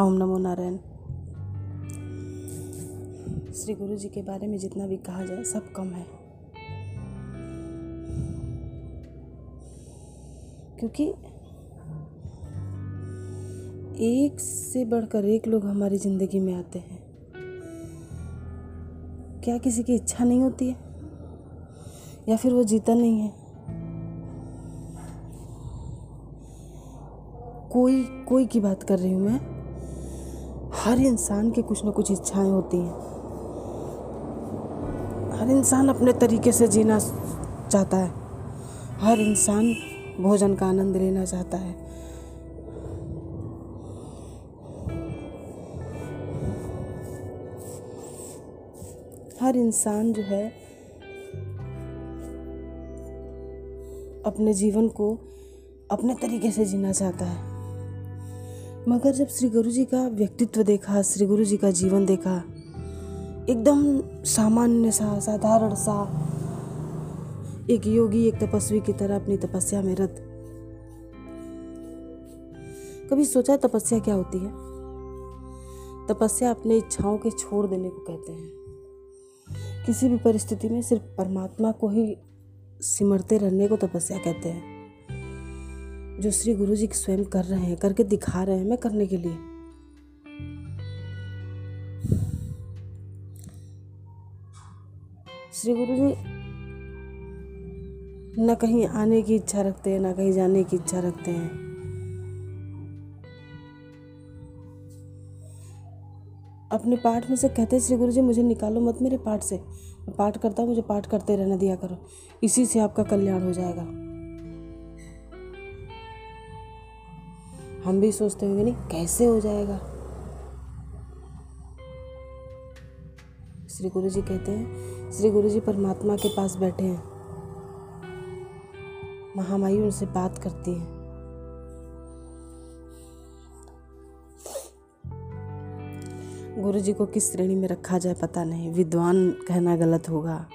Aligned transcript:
ओम 0.00 0.12
नमो 0.12 0.38
नारायण। 0.38 0.76
श्री 3.52 3.74
गुरु 3.74 3.96
जी 3.96 4.08
के 4.08 4.22
बारे 4.22 4.46
में 4.46 4.58
जितना 4.58 4.86
भी 4.86 4.96
कहा 4.96 5.24
जाए, 5.24 5.44
सब 5.44 5.72
कम 5.72 5.88
है। 5.88 6.06
क्योंकि 10.78 11.08
एक 14.04 14.40
से 14.40 14.84
बढ़कर 14.84 15.24
एक 15.24 15.46
लोग 15.46 15.66
हमारी 15.66 15.98
ज़िंदगी 15.98 16.40
में 16.40 16.54
आते 16.54 16.78
हैं। 16.78 17.02
क्या 19.44 19.58
किसी 19.58 19.82
की 19.82 19.94
इच्छा 19.94 20.24
नहीं 20.24 20.40
होती 20.40 20.68
है? 20.68 20.76
या 22.28 22.36
फिर 22.36 22.52
वो 22.52 22.64
जीता 22.64 22.94
नहीं 22.94 23.20
है? 23.20 23.32
कोई 27.70 28.04
कोई 28.04 28.46
की 28.46 28.60
बात 28.60 28.82
कर 28.82 28.98
रही 28.98 29.12
हूँ 29.12 29.22
मैं। 29.22 29.55
हर 30.86 31.00
इंसान 31.00 31.50
की 31.50 31.62
कुछ 31.62 31.84
ना 31.84 31.90
कुछ 31.90 32.10
इच्छाएँ 32.10 32.50
होती 32.50 32.76
हैं। 32.76 32.92
हर 35.38 35.50
इंसान 35.50 35.88
अपने 35.88 36.12
तरीके 36.12 36.52
से 36.52 36.68
जीना 36.68 36.98
चाहता 37.68 37.96
है। 37.96 38.10
हर 39.00 39.20
इंसान 39.20 39.74
भोजन 40.20 40.54
का 40.54 40.66
आनंद 40.66 40.96
लेना 40.96 41.24
चाहता 41.24 41.58
है। 41.58 41.86
हर 49.40 49.56
इंसान 49.56 50.12
जो 50.12 50.22
है, 50.22 50.48
अपने 54.26 54.54
जीवन 54.54 54.88
को 54.88 55.18
अपने 55.90 56.14
तरीके 56.14 56.50
से 56.50 56.64
जीना 56.64 56.92
चाहता 56.92 57.24
है। 57.24 57.55
मगर 58.88 59.12
जब 59.12 59.28
श्री 59.28 59.48
गुरु 59.48 59.70
जी 59.70 59.84
का 59.84 60.08
व्यक्तित्व 60.08 60.62
देखा, 60.62 61.02
श्री 61.02 61.26
गुरु 61.26 61.44
जी 61.44 61.56
का 61.56 61.70
जीवन 61.70 62.06
देखा, 62.06 62.44
एकदम 63.48 64.02
सामान्य 64.24 64.90
सा, 64.90 65.18
साधारण 65.18 65.74
सा, 65.74 66.28
एक 67.70 67.86
योगी, 67.86 68.28
एक 68.28 68.34
तपस्वी 68.34 68.80
की 68.80 68.92
तरह 68.92 69.16
अपनी 69.16 69.36
तपस्या 69.36 69.82
में 69.82 69.96
रत। 69.96 70.16
कभी 73.10 73.24
सोचा 73.24 73.56
तपस्या 73.56 73.98
क्या 73.98 74.14
होती 74.14 74.38
है? 74.38 74.50
तपस्या 76.06 76.50
अपने 76.50 76.76
इच्छाओं 76.76 77.18
के 77.18 77.30
छोड़ 77.30 77.66
देने 77.66 77.88
को 77.88 77.98
कहते 77.98 78.32
हैं। 78.32 78.52
किसी 79.86 80.08
भी 80.08 80.16
परिस्थिति 80.16 80.68
में 80.68 80.82
सिर्फ़ 80.82 81.02
परमात्मा 81.02 81.72
को 81.72 81.88
ही 81.88 82.16
सिमरते 82.80 83.38
रहने 83.38 83.68
को 83.68 83.76
तपस्या 83.76 84.18
कहते 84.18 84.48
हैं। 84.48 84.75
जो 86.20 86.30
श्री 86.30 86.54
गुरु 86.54 86.76
जी 86.76 86.88
स्वयं 86.92 87.24
कर 87.24 87.44
रहे 87.44 87.60
हैं, 87.60 87.76
करके 87.76 88.04
दिखा 88.04 88.42
रहे 88.42 88.58
हैं 88.58 88.64
मैं 88.64 88.78
करने 88.78 89.06
के 89.06 89.16
लिए। 89.16 89.36
श्री 95.52 95.74
गुरु 95.74 95.96
जी 95.96 96.14
न 98.42 98.54
कहीं 98.54 98.86
आने 98.86 99.22
की 99.22 99.34
इच्छा 99.34 99.62
रखते 99.62 99.90
हैं, 99.90 100.00
ना 100.00 100.12
कहीं 100.12 100.32
जाने 100.32 100.64
की 100.64 100.76
इच्छा 100.76 101.00
रखते 101.00 101.30
हैं। 101.30 101.66
अपने 106.72 106.96
पाठ 106.96 107.30
में 107.30 107.36
से 107.36 107.48
कहते 107.48 107.80
श्री 107.80 107.96
गुरु 107.96 108.12
जी 108.12 108.20
मुझे 108.20 108.42
निकालो 108.42 108.80
मत 108.80 108.98
मेरे 109.02 109.16
पाठ 109.16 109.42
से। 109.42 109.56
मैं 110.00 110.16
पाठ 110.16 110.36
करता 110.36 110.62
हूँ, 110.62 110.68
मुझे 110.68 110.82
पाठ 110.82 111.06
करते 111.06 111.36
रहना, 111.36 111.56
दिया 111.56 111.76
करो। 111.76 111.98
इसी 112.42 112.66
से 112.66 112.78
आपका 112.78 113.02
कल्याण 113.02 113.42
हो 113.42 113.52
जाएगा। 113.52 114.05
हम 117.86 118.00
भी 118.00 118.12
सोचते 118.12 118.46
होंगे, 118.46 118.64
नहीं, 118.64 118.74
कैसे 118.74 119.26
हो 119.26 119.40
जाएगा? 119.40 119.78
श्री 123.68 123.88
गुरु 123.88 124.08
जी 124.08 124.22
कहते 124.22 124.52
हैं, 124.52 125.12
श्री 125.12 125.30
गुरु 125.30 125.48
जी 125.48 125.60
परमात्मा 125.60 126.16
के 126.16 126.28
पास 126.28 126.56
बैठे 126.56 126.84
हैं। 126.84 127.02
महामाई 129.36 129.78
उनसे 129.78 130.06
बात 130.06 130.38
करती 130.38 130.74
है। 130.74 130.96
गुरु 136.62 136.80
जी 136.80 136.92
को 136.92 137.06
किस 137.06 137.32
श्रेणी 137.32 137.54
में 137.54 137.68
रखा 137.68 137.98
जाए 137.98 138.14
पता 138.14 138.44
नहीं, 138.44 138.72
विद्वान 138.72 139.30
कहना 139.30 139.76
गलत 139.76 140.08
होगा। 140.08 140.46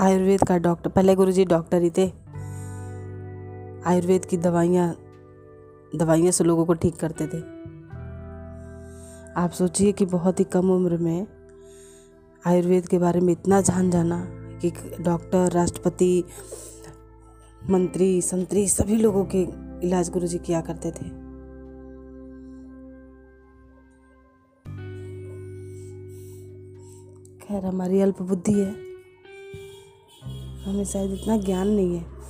आयुर्वेद 0.00 0.40
का 0.48 0.58
डॉक्टर, 0.58 0.90
पहले 0.90 1.14
गुरु 1.14 1.32
जी 1.32 1.44
डॉक्टर 1.44 1.82
ही 1.82 1.90
थे। 1.90 2.21
आयुर्वेद 3.86 4.24
की 4.24 4.36
दवाइयाँ 4.36 4.96
दवाइयाँ 5.96 6.32
से 6.32 6.44
लोगों 6.44 6.66
को 6.66 6.74
ठीक 6.74 6.96
करते 6.96 7.26
थे। 7.26 7.38
आप 9.36 9.50
सोचिए 9.50 9.92
कि 9.92 10.06
बहुत 10.06 10.40
ही 10.40 10.44
कम 10.44 10.70
उम्र 10.70 10.96
में 10.96 11.26
आयुर्वेद 12.46 12.88
के 12.88 12.98
बारे 12.98 13.20
में 13.20 13.32
इतना 13.32 13.60
जान 13.60 13.90
जाना 13.90 14.26
कि 14.30 14.70
डॉक्टर, 15.00 15.52
राष्ट्रपति, 15.52 16.24
मंत्री, 17.70 18.22
संतरी 18.22 18.68
सभी 18.68 18.96
लोगों 18.96 19.24
के 19.24 19.42
इलाज 19.86 20.10
गुरु 20.10 20.26
जी 20.26 20.38
किया 20.38 20.60
करते 20.60 20.90
थे। 20.90 21.22
खैर, 27.46 27.66
हमारी 27.66 28.00
अल्प 28.00 28.22
बुद्धि 28.22 28.52
है। 28.52 28.70
हमें 30.64 30.84
शायद 30.84 31.10
इतना 31.10 31.36
ज्ञान 31.36 31.68
नहीं 31.68 31.96
है। 31.96 32.21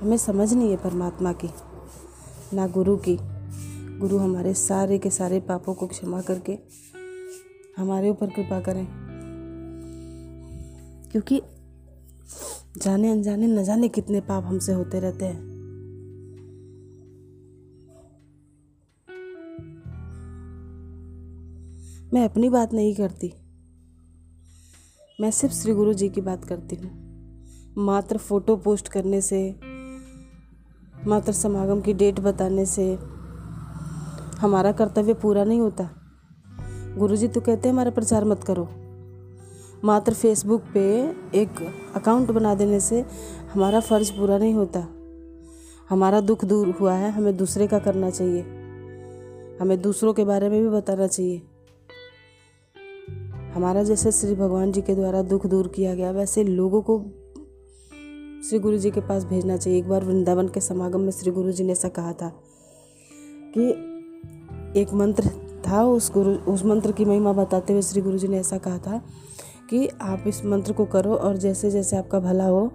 हमें 0.00 0.16
समझ 0.16 0.54
नहीं 0.54 0.70
है 0.70 0.76
परमात्मा 0.76 1.32
की, 1.32 1.48
ना 2.56 2.66
गुरु 2.66 2.96
की। 2.96 3.18
गुरु 3.98 4.18
हमारे 4.18 4.54
सारे 4.54 4.98
के 4.98 5.10
सारे 5.10 5.40
पापों 5.40 5.74
को 5.74 5.86
क्षमा 5.86 6.20
करके 6.20 6.58
हमारे 7.76 8.10
ऊपर 8.10 8.30
कृपा 8.30 8.60
करें। 8.60 8.86
क्योंकि 11.12 11.42
जाने 12.76 13.10
अनजाने, 13.10 13.46
न 13.46 13.64
जाने 13.64 13.88
कितने 13.88 14.20
पाप 14.20 14.44
हमसे 14.44 14.72
होते 14.72 15.00
रहते 15.00 15.24
हैं। 15.24 15.50
मैं 22.14 22.24
अपनी 22.24 22.48
बात 22.48 22.72
नहीं 22.72 22.94
करती। 22.94 23.32
मैं 25.20 25.30
सिर्फ़ 25.30 25.54
श्री 25.54 25.72
गुरु 25.72 25.92
जी 25.92 26.08
की 26.08 26.20
बात 26.20 26.44
करती 26.44 26.76
हूँ। 26.76 27.10
मात्र 27.78 28.16
फ़ोटो 28.16 28.56
पोस्ट 28.56 28.88
करने 28.88 29.20
से 29.20 29.69
मात्र 31.06 31.32
समागम 31.32 31.80
की 31.80 31.92
डेट 31.92 32.20
बताने 32.20 32.66
से 32.66 32.98
हमारा 34.38 34.72
कर्तव्य 34.72 35.14
पूरा 35.14 35.44
नहीं 35.44 35.60
होता। 35.60 35.90
गुरु 36.98 37.16
जी 37.16 37.28
तो 37.28 37.40
कहते 37.40 37.68
हैं, 37.68 37.74
हमारा 37.74 37.90
प्रचार 37.90 38.24
मत 38.24 38.44
करो। 38.44 38.68
मात्र 39.84 40.14
फेसबुक 40.14 40.62
पे 40.74 41.02
एक 41.34 41.48
अकाउंट 41.94 42.30
बना 42.30 42.54
देने 42.54 42.80
से 42.80 43.04
हमारा 43.52 43.80
फ़र्ज़ 43.80 44.12
पूरा 44.12 44.38
नहीं 44.38 44.54
होता। 44.54 44.88
हमारा 45.90 46.20
दुख 46.20 46.44
दूर 46.44 46.70
हुआ 46.80 46.94
है, 46.94 47.10
हमें 47.10 47.36
दूसरे 47.36 47.66
का 47.66 47.78
करना 47.78 48.10
चाहिए। 48.10 48.40
हमें 49.60 49.82
दूसरों 49.82 50.12
के 50.12 50.24
बारे 50.24 50.48
में 50.48 50.62
भी 50.62 50.68
बताना 50.68 51.06
चाहिए। 51.06 51.42
हमारा 53.54 53.82
जैसे 53.82 54.12
श्री 54.12 54.34
भगवान 54.34 54.72
जी 54.72 54.82
के 54.82 54.94
द्वारा 54.94 55.22
दुख 55.22 55.46
दूर 55.46 55.68
किया 55.68 55.94
गया, 55.94 56.10
वैसे 56.10 56.44
लोगों 56.44 56.82
को 56.82 57.04
श्री 58.40 58.58
गुरु 58.58 58.76
जी 58.78 58.90
के 58.90 59.00
पास 59.00 59.24
भेजना 59.24 59.56
चाहिए। 59.56 59.78
एक 59.78 59.88
बार 59.88 60.04
वृंदावन 60.04 60.46
के 60.48 60.60
समागम 60.60 61.00
में 61.00 61.10
श्री 61.10 61.30
गुरु 61.30 61.52
जी 61.52 61.64
ने 61.64 61.72
ऐसा 61.72 61.88
कहा 61.88 62.12
था 62.12 62.28
कि 63.56 63.68
एक 64.80 64.92
मंत्र 64.92 65.28
था, 65.66 65.82
उस 65.84 66.10
गुरु, 66.12 66.30
उस 66.30 66.64
मंत्र 66.64 66.92
की 66.92 67.04
महिमा 67.04 67.32
बताते 67.32 67.72
हुए 67.72 67.82
श्री 67.82 68.02
गुरु 68.02 68.18
जी 68.18 68.28
ने 68.28 68.38
ऐसा 68.38 68.58
कहा 68.58 68.78
था 68.78 69.02
कि 69.70 69.88
आप 70.02 70.24
इस 70.26 70.44
मंत्र 70.44 70.72
को 70.72 70.84
करो 70.84 71.14
और 71.14 71.36
जैसे 71.36 71.70
जैसे 71.70 71.96
आपका 71.96 72.20
भला 72.20 72.44
हो, 72.44 72.70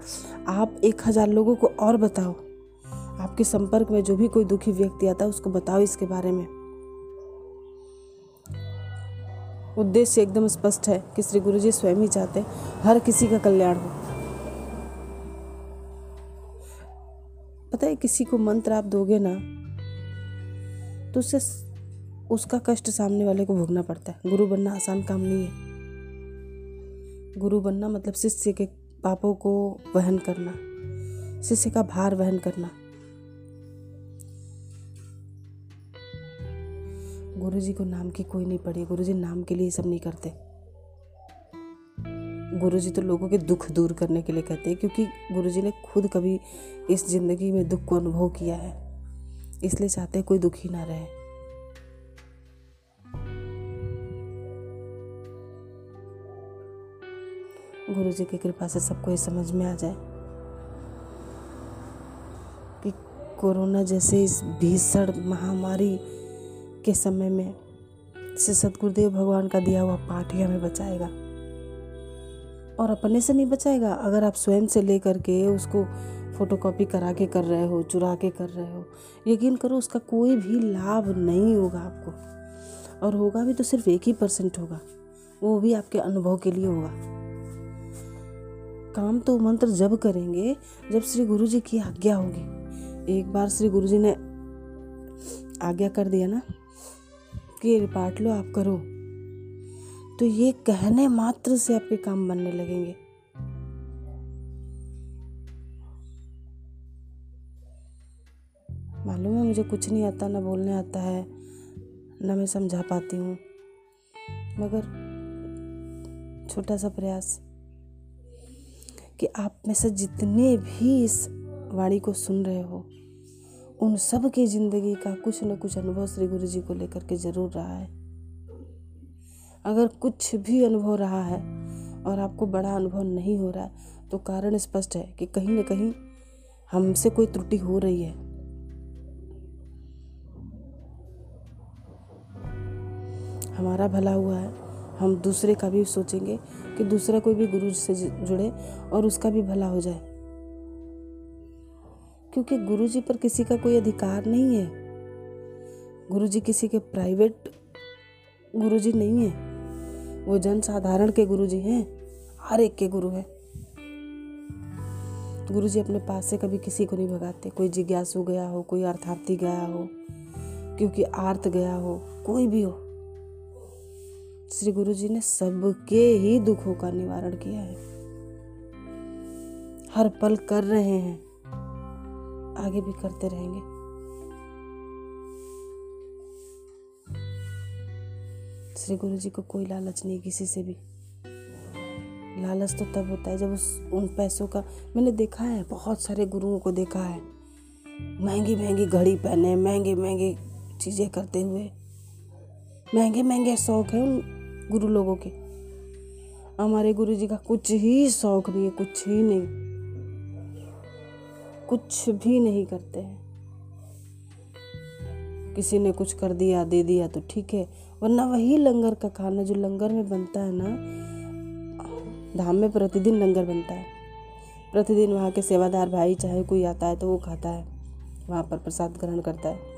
आप 0.47 0.75
एक 0.83 1.01
हज़ार 1.05 1.27
लोगों 1.27 1.55
को 1.55 1.67
और 1.79 1.97
बताओ। 1.97 2.35
आपके 3.19 3.43
संपर्क 3.43 3.91
में 3.91 4.03
जो 4.03 4.15
भी 4.15 4.27
कोई 4.27 4.45
दुखी 4.45 4.71
व्यक्ति 4.71 5.07
आता 5.07 5.23
है, 5.25 5.29
उसको 5.29 5.49
बताओ 5.49 5.79
इसके 5.79 6.05
बारे 6.05 6.31
में। 6.31 6.47
उद्देश्य 9.77 10.21
एकदम 10.21 10.47
स्पष्ट 10.47 10.87
है 10.87 11.03
कि 11.15 11.21
श्री 11.21 11.39
गुरु 11.39 11.59
जी 11.59 11.71
स्वयं 11.71 11.95
ही 11.95 12.07
चाहते 12.07 12.45
हर 12.81 12.99
किसी 12.99 13.27
का 13.27 13.37
कल्याण 13.37 13.75
हो। 13.75 14.04
पता 17.75 17.87
है, 17.87 17.95
किसी 17.95 18.23
को 18.23 18.37
मंत्र 18.37 18.71
आप 18.71 18.83
दोगे 18.85 19.17
ना 19.19 19.33
तो 21.11 21.19
उससे 21.19 21.37
उसका 22.31 22.59
कष्ट 22.65 22.89
सामने 22.89 23.25
वाले 23.25 23.45
को 23.45 23.55
भोगना 23.55 23.81
पड़ता 23.81 24.11
है। 24.11 24.29
गुरु 24.29 24.45
बनना 24.47 24.73
आसान 24.75 25.01
काम 25.03 25.21
नहीं 25.21 25.43
है। 25.43 25.51
गुरु 27.37 27.59
बनना 27.61 27.89
मतलब 27.89 28.13
शिष्य 28.13 28.53
के 28.53 28.65
पापों 29.03 29.33
को 29.35 29.51
वहन 29.95 30.17
करना, 30.27 30.53
शिष्य 31.41 31.69
का 31.69 31.83
भार 31.83 32.15
वहन 32.15 32.37
करना। 32.37 32.69
गुरु 37.37 37.59
जी 37.59 37.73
को 37.73 37.83
नाम 37.83 38.09
की 38.09 38.23
कोई 38.23 38.45
नहीं 38.45 38.59
पड़ी 38.59 38.85
गुरु 38.85 39.03
जी 39.03 39.13
नाम 39.13 39.43
के 39.43 39.55
लिए 39.55 39.71
सब 39.71 39.85
नहीं 39.85 39.99
करते। 39.99 40.33
गुरु 42.65 42.79
जी 42.79 42.89
तो 42.89 43.01
लोगों 43.01 43.27
के 43.29 43.37
दुख 43.37 43.69
दूर 43.71 43.91
करने 43.93 44.21
के 44.21 44.33
लिए 44.33 44.41
कहते 44.41 44.69
हैं, 44.69 44.77
क्योंकि 44.79 45.05
गुरु 45.31 45.49
जी 45.49 45.61
ने 45.61 45.71
खुद 45.85 46.07
कभी 46.13 46.39
इस 46.89 47.07
ज़िंदगी 47.09 47.51
में 47.51 47.67
दुख 47.69 47.83
को 47.85 47.95
अनुभव 47.95 48.29
किया 48.29 48.55
है। 48.55 48.71
इसलिए 49.63 49.89
चाहते 49.89 50.17
हैं 50.19 50.25
कोई 50.27 50.39
दुखी 50.39 50.69
ना 50.69 50.83
रहे। 50.83 51.05
गुरु 57.95 58.11
जी 58.11 58.25
की 58.25 58.37
कृपा 58.37 58.67
से 58.67 58.79
सबको 58.79 59.11
ये 59.11 59.17
समझ 59.17 59.51
में 59.51 59.65
आ 59.65 59.73
जाए 59.75 59.95
कि 62.83 62.91
कोरोना 63.41 63.83
जैसे 63.83 64.23
इस 64.23 64.41
भीषण 64.59 65.11
महामारी 65.25 65.97
के 66.85 66.93
समय 66.93 67.29
में 67.29 67.53
से 68.37 68.53
सतगुरुदेव 68.53 69.09
भगवान 69.09 69.47
का 69.47 69.59
दिया 69.59 69.81
हुआ 69.81 69.95
पाठ 70.09 70.33
ही 70.33 70.41
हमें 70.41 70.61
बचाएगा। 70.61 71.09
और 72.79 72.89
अपने 72.89 73.21
से 73.21 73.33
नहीं 73.33 73.45
बचाएगा। 73.45 73.93
अगर 73.93 74.23
आप 74.23 74.33
स्वयं 74.33 74.67
से 74.67 74.81
ले 74.81 74.99
करके 74.99 75.47
उसको 75.47 75.85
फोटोकॉपी 76.37 76.85
करा 76.85 77.13
के 77.13 77.25
कर 77.25 77.43
रहे 77.43 77.67
हो, 77.67 77.83
चुरा 77.83 78.15
के 78.15 78.29
कर 78.29 78.49
रहे 78.49 78.73
हो, 78.73 78.85
यकीन 79.27 79.55
करो 79.55 79.77
उसका 79.77 79.99
कोई 79.99 80.35
भी 80.35 80.59
लाभ 80.59 81.17
नहीं 81.17 81.55
होगा 81.55 81.79
आपको। 81.79 82.35
और 83.05 83.15
होगा 83.15 83.45
भी 83.45 83.53
तो 83.53 83.63
सिर्फ़ 83.63 83.89
एक 83.89 84.01
ही 84.03 84.13
परसेंट 84.13 84.59
होगा। 84.59 84.79
वो 85.43 85.59
भी 85.59 85.73
आपके 85.73 85.99
अनुभव 85.99 86.37
के 86.37 86.51
लिए 86.51 86.65
होगा। 86.65 86.91
काम 88.95 89.19
तो 89.19 89.39
मंत्र 89.39 89.69
जब 89.69 89.97
करेंगे, 89.97 90.55
जब 90.91 91.01
श्री 91.01 91.25
गुरु 91.25 91.47
जी 91.47 91.59
की 91.59 91.79
आज्ञा 91.79 92.15
होगी। 92.15 92.65
एक 93.19 93.27
बार 93.27 93.49
श्री 93.49 93.69
गुरु 93.69 93.87
जी 93.87 93.97
ने 93.97 94.11
आज्ञा 95.61 95.89
कर 95.89 96.07
दिया 96.07 96.27
ना 96.27 96.41
कि 97.61 97.81
पाठ 97.81 98.21
लो, 98.21 98.31
आप 98.31 98.53
करो। 98.55 98.94
तो 100.19 100.25
ये 100.25 100.51
कहने 100.67 101.07
मात्र 101.07 101.57
से 101.57 101.75
आपके 101.75 101.95
काम 101.97 102.27
बनने 102.29 102.51
लगेंगे। 102.51 102.95
मालूम 109.05 109.35
है 109.35 109.43
मुझे 109.43 109.63
कुछ 109.63 109.89
नहीं 109.89 110.03
आता, 110.03 110.27
ना 110.27 110.41
बोलने 110.41 110.73
आता 110.73 110.99
है, 110.99 111.25
ना 112.21 112.35
मैं 112.35 112.45
समझा 112.45 112.81
पाती 112.81 113.17
हूँ। 113.17 113.37
मगर 114.59 114.81
छोटा 116.49 116.77
सा 116.77 116.89
प्रयास 116.89 117.39
कि 119.19 119.25
आप 119.37 119.61
में 119.67 119.73
से 119.73 119.89
जितने 119.89 120.55
भी 120.57 121.03
इस 121.03 121.27
वाणी 121.71 121.99
को 121.99 122.13
सुन 122.13 122.43
रहे 122.45 122.61
हो, 122.61 122.85
उन 123.81 123.95
सब 123.97 124.31
की 124.31 124.47
ज़िंदगी 124.47 124.95
का 124.95 125.13
कुछ 125.15 125.43
न 125.43 125.55
कुछ 125.55 125.77
अनुभव 125.77 126.07
श्री 126.07 126.27
गुरु 126.27 126.47
जी 126.47 126.61
को 126.61 126.73
लेकर 126.73 127.03
के 127.03 127.15
ज़रूर 127.17 127.51
रहा 127.51 127.77
है। 127.77 128.04
अगर 129.65 129.87
कुछ 129.87 130.35
भी 130.35 130.63
अनुभव 130.63 130.95
रहा 130.95 131.23
है 131.23 131.37
और 132.03 132.19
आपको 132.19 132.45
बड़ा 132.45 132.75
अनुभव 132.75 133.03
नहीं 133.03 133.37
हो 133.37 133.49
रहा 133.51 133.63
है 133.63 133.71
तो 134.11 134.17
कारण 134.17 134.57
स्पष्ट 134.57 134.95
है 134.95 135.15
कि 135.19 135.25
कहीं 135.25 135.49
ना 135.49 135.61
कहीं 135.61 135.93
हमसे 136.71 137.09
कोई 137.09 137.25
त्रुटि 137.25 137.57
हो 137.57 137.79
रही 137.79 138.03
है। 138.03 138.11
हमारा 143.55 143.87
भला 143.87 144.13
हुआ 144.13 144.37
है। 144.37 144.53
हम 144.97 145.15
दूसरे 145.15 145.55
का 145.55 145.69
भी 145.69 145.85
सोचेंगे 145.85 146.39
कि 146.77 146.83
दूसरा 146.83 147.19
कोई 147.19 147.33
भी 147.33 147.47
गुरु 147.47 147.71
से 147.71 147.95
जुड़े 147.95 148.51
और 148.93 149.05
उसका 149.05 149.29
भी 149.29 149.41
भला 149.41 149.67
हो 149.67 149.81
जाए। 149.81 150.01
क्योंकि 152.33 152.57
गुरु 152.57 152.87
जी 152.87 153.01
पर 153.01 153.17
किसी 153.17 153.43
का 153.43 153.57
कोई 153.57 153.77
अधिकार 153.77 154.25
नहीं 154.25 154.55
है। 154.55 154.71
गुरु 156.11 156.27
जी 156.27 156.39
किसी 156.39 156.67
के 156.67 156.79
प्राइवेट 156.79 157.51
गुरु 158.55 158.79
जी 158.79 158.93
नहीं 158.93 159.27
है। 159.27 159.44
वो 160.25 160.37
जन 160.37 160.61
साधारण 160.61 161.11
के 161.11 161.25
गुरु 161.25 161.47
जी 161.47 161.59
हैं, 161.59 162.07
हर 162.39 162.61
एक 162.61 162.75
के 162.75 162.87
गुरु 162.87 163.09
हैं। 163.09 163.25
गुरु 165.51 165.67
जी 165.67 165.79
अपने 165.79 165.99
पास 165.99 166.25
से 166.25 166.37
कभी 166.37 166.57
किसी 166.57 166.85
को 166.85 166.95
नहीं 166.95 167.07
भगाते। 167.07 167.49
कोई 167.49 167.69
जिज्ञासु 167.69 168.23
गया 168.23 168.47
हो, 168.47 168.61
कोई 168.61 168.83
अर्थार्थी 168.83 169.35
गया 169.35 169.65
हो, 169.65 169.87
क्योंकि 170.77 171.03
आर्त 171.03 171.47
गया 171.47 171.75
हो, 171.75 172.01
कोई 172.25 172.47
भी 172.47 172.61
हो। 172.61 172.71
श्री 174.51 174.71
गुरु 174.71 174.93
जी 174.93 175.09
ने 175.09 175.21
सबके 175.21 176.07
ही 176.07 176.39
दुखों 176.39 176.75
का 176.75 176.91
निवारण 176.91 177.31
किया 177.31 177.61
है। 177.61 177.75
हर 179.95 180.09
पल 180.09 180.35
कर 180.35 180.63
रहे 180.63 180.97
हैं, 180.99 181.19
आगे 182.57 182.81
भी 182.81 183.01
करते 183.01 183.27
रहेंगे। 183.27 183.74
श्री 188.77 188.97
गुरु 188.97 189.17
जी 189.17 189.29
को 189.29 189.41
कोई 189.41 189.65
लालच 189.65 190.05
नहीं 190.05 190.21
किसी 190.21 190.45
से 190.45 190.63
भी। 190.63 190.77
लालच 192.41 192.75
तो 192.79 192.85
तब 192.85 193.09
होता 193.09 193.29
है 193.29 193.37
जब 193.37 193.53
उस, 193.53 193.81
उन 193.93 194.07
पैसों 194.07 194.47
का, 194.47 194.63
मैंने 194.95 195.11
देखा 195.11 195.43
है, 195.43 195.63
बहुत 195.63 196.01
सारे 196.01 196.25
गुरुओं 196.25 196.59
को 196.59 196.71
देखा 196.71 197.03
है। 197.03 197.21
महँगी 198.21 198.55
महँगी 198.55 198.85
घड़ी 198.85 199.15
पहने, 199.15 199.55
महँगे 199.55 199.95
महँगे 199.95 200.37
चीज़ें 200.81 201.09
करते 201.09 201.41
हुए। 201.41 201.71
महँगे 202.95 203.23
महँगे 203.23 203.57
शौक 203.57 203.87
है 203.87 204.01
उन 204.01 204.21
गुरु 204.71 204.87
लोगों 204.87 205.15
के। 205.15 205.29
हमारे 206.63 206.93
गुरु 206.93 207.15
जी 207.15 207.27
का 207.27 207.35
कुछ 207.35 207.71
ही 207.71 208.09
शौक 208.09 208.49
नहीं 208.49 208.63
है, 208.63 208.69
कुछ 208.69 209.07
ही 209.07 209.23
नहीं। 209.23 209.47
कुछ 211.67 212.09
भी 212.09 212.39
नहीं 212.39 212.65
करते 212.65 212.99
हैं। 212.99 213.25
किसी 215.55 215.79
ने 215.79 215.91
कुछ 215.91 216.13
कर 216.13 216.33
दिया, 216.33 216.63
दे 216.63 216.83
दिया 216.83 217.07
तो 217.07 217.21
ठीक 217.29 217.53
है। 217.53 217.84
वरना 218.01 218.25
वही 218.25 218.57
लंगर 218.57 218.93
का 218.93 219.09
खाना 219.09 219.43
जो 219.43 219.53
लंगर 219.53 219.91
में 219.91 220.09
बनता 220.09 220.39
है 220.39 220.51
ना, 220.53 220.69
धाम 222.37 222.55
में 222.55 222.71
प्रतिदिन 222.71 223.15
लंगर 223.15 223.45
बनता 223.45 223.73
है। 223.73 223.85
प्रतिदिन 224.71 225.13
वहाँ 225.13 225.31
के 225.31 225.41
सेवादार 225.41 225.89
भाई 225.89 226.15
चाहे 226.15 226.43
कोई 226.43 226.63
आता 226.63 226.87
है 226.87 226.95
तो 226.95 227.07
वो 227.07 227.17
खाता 227.17 227.49
है, 227.49 227.65
वहाँ 228.27 228.43
पर 228.43 228.57
प्रसाद 228.57 228.97
ग्रहण 228.99 229.21
करता 229.21 229.49
है। 229.49 229.75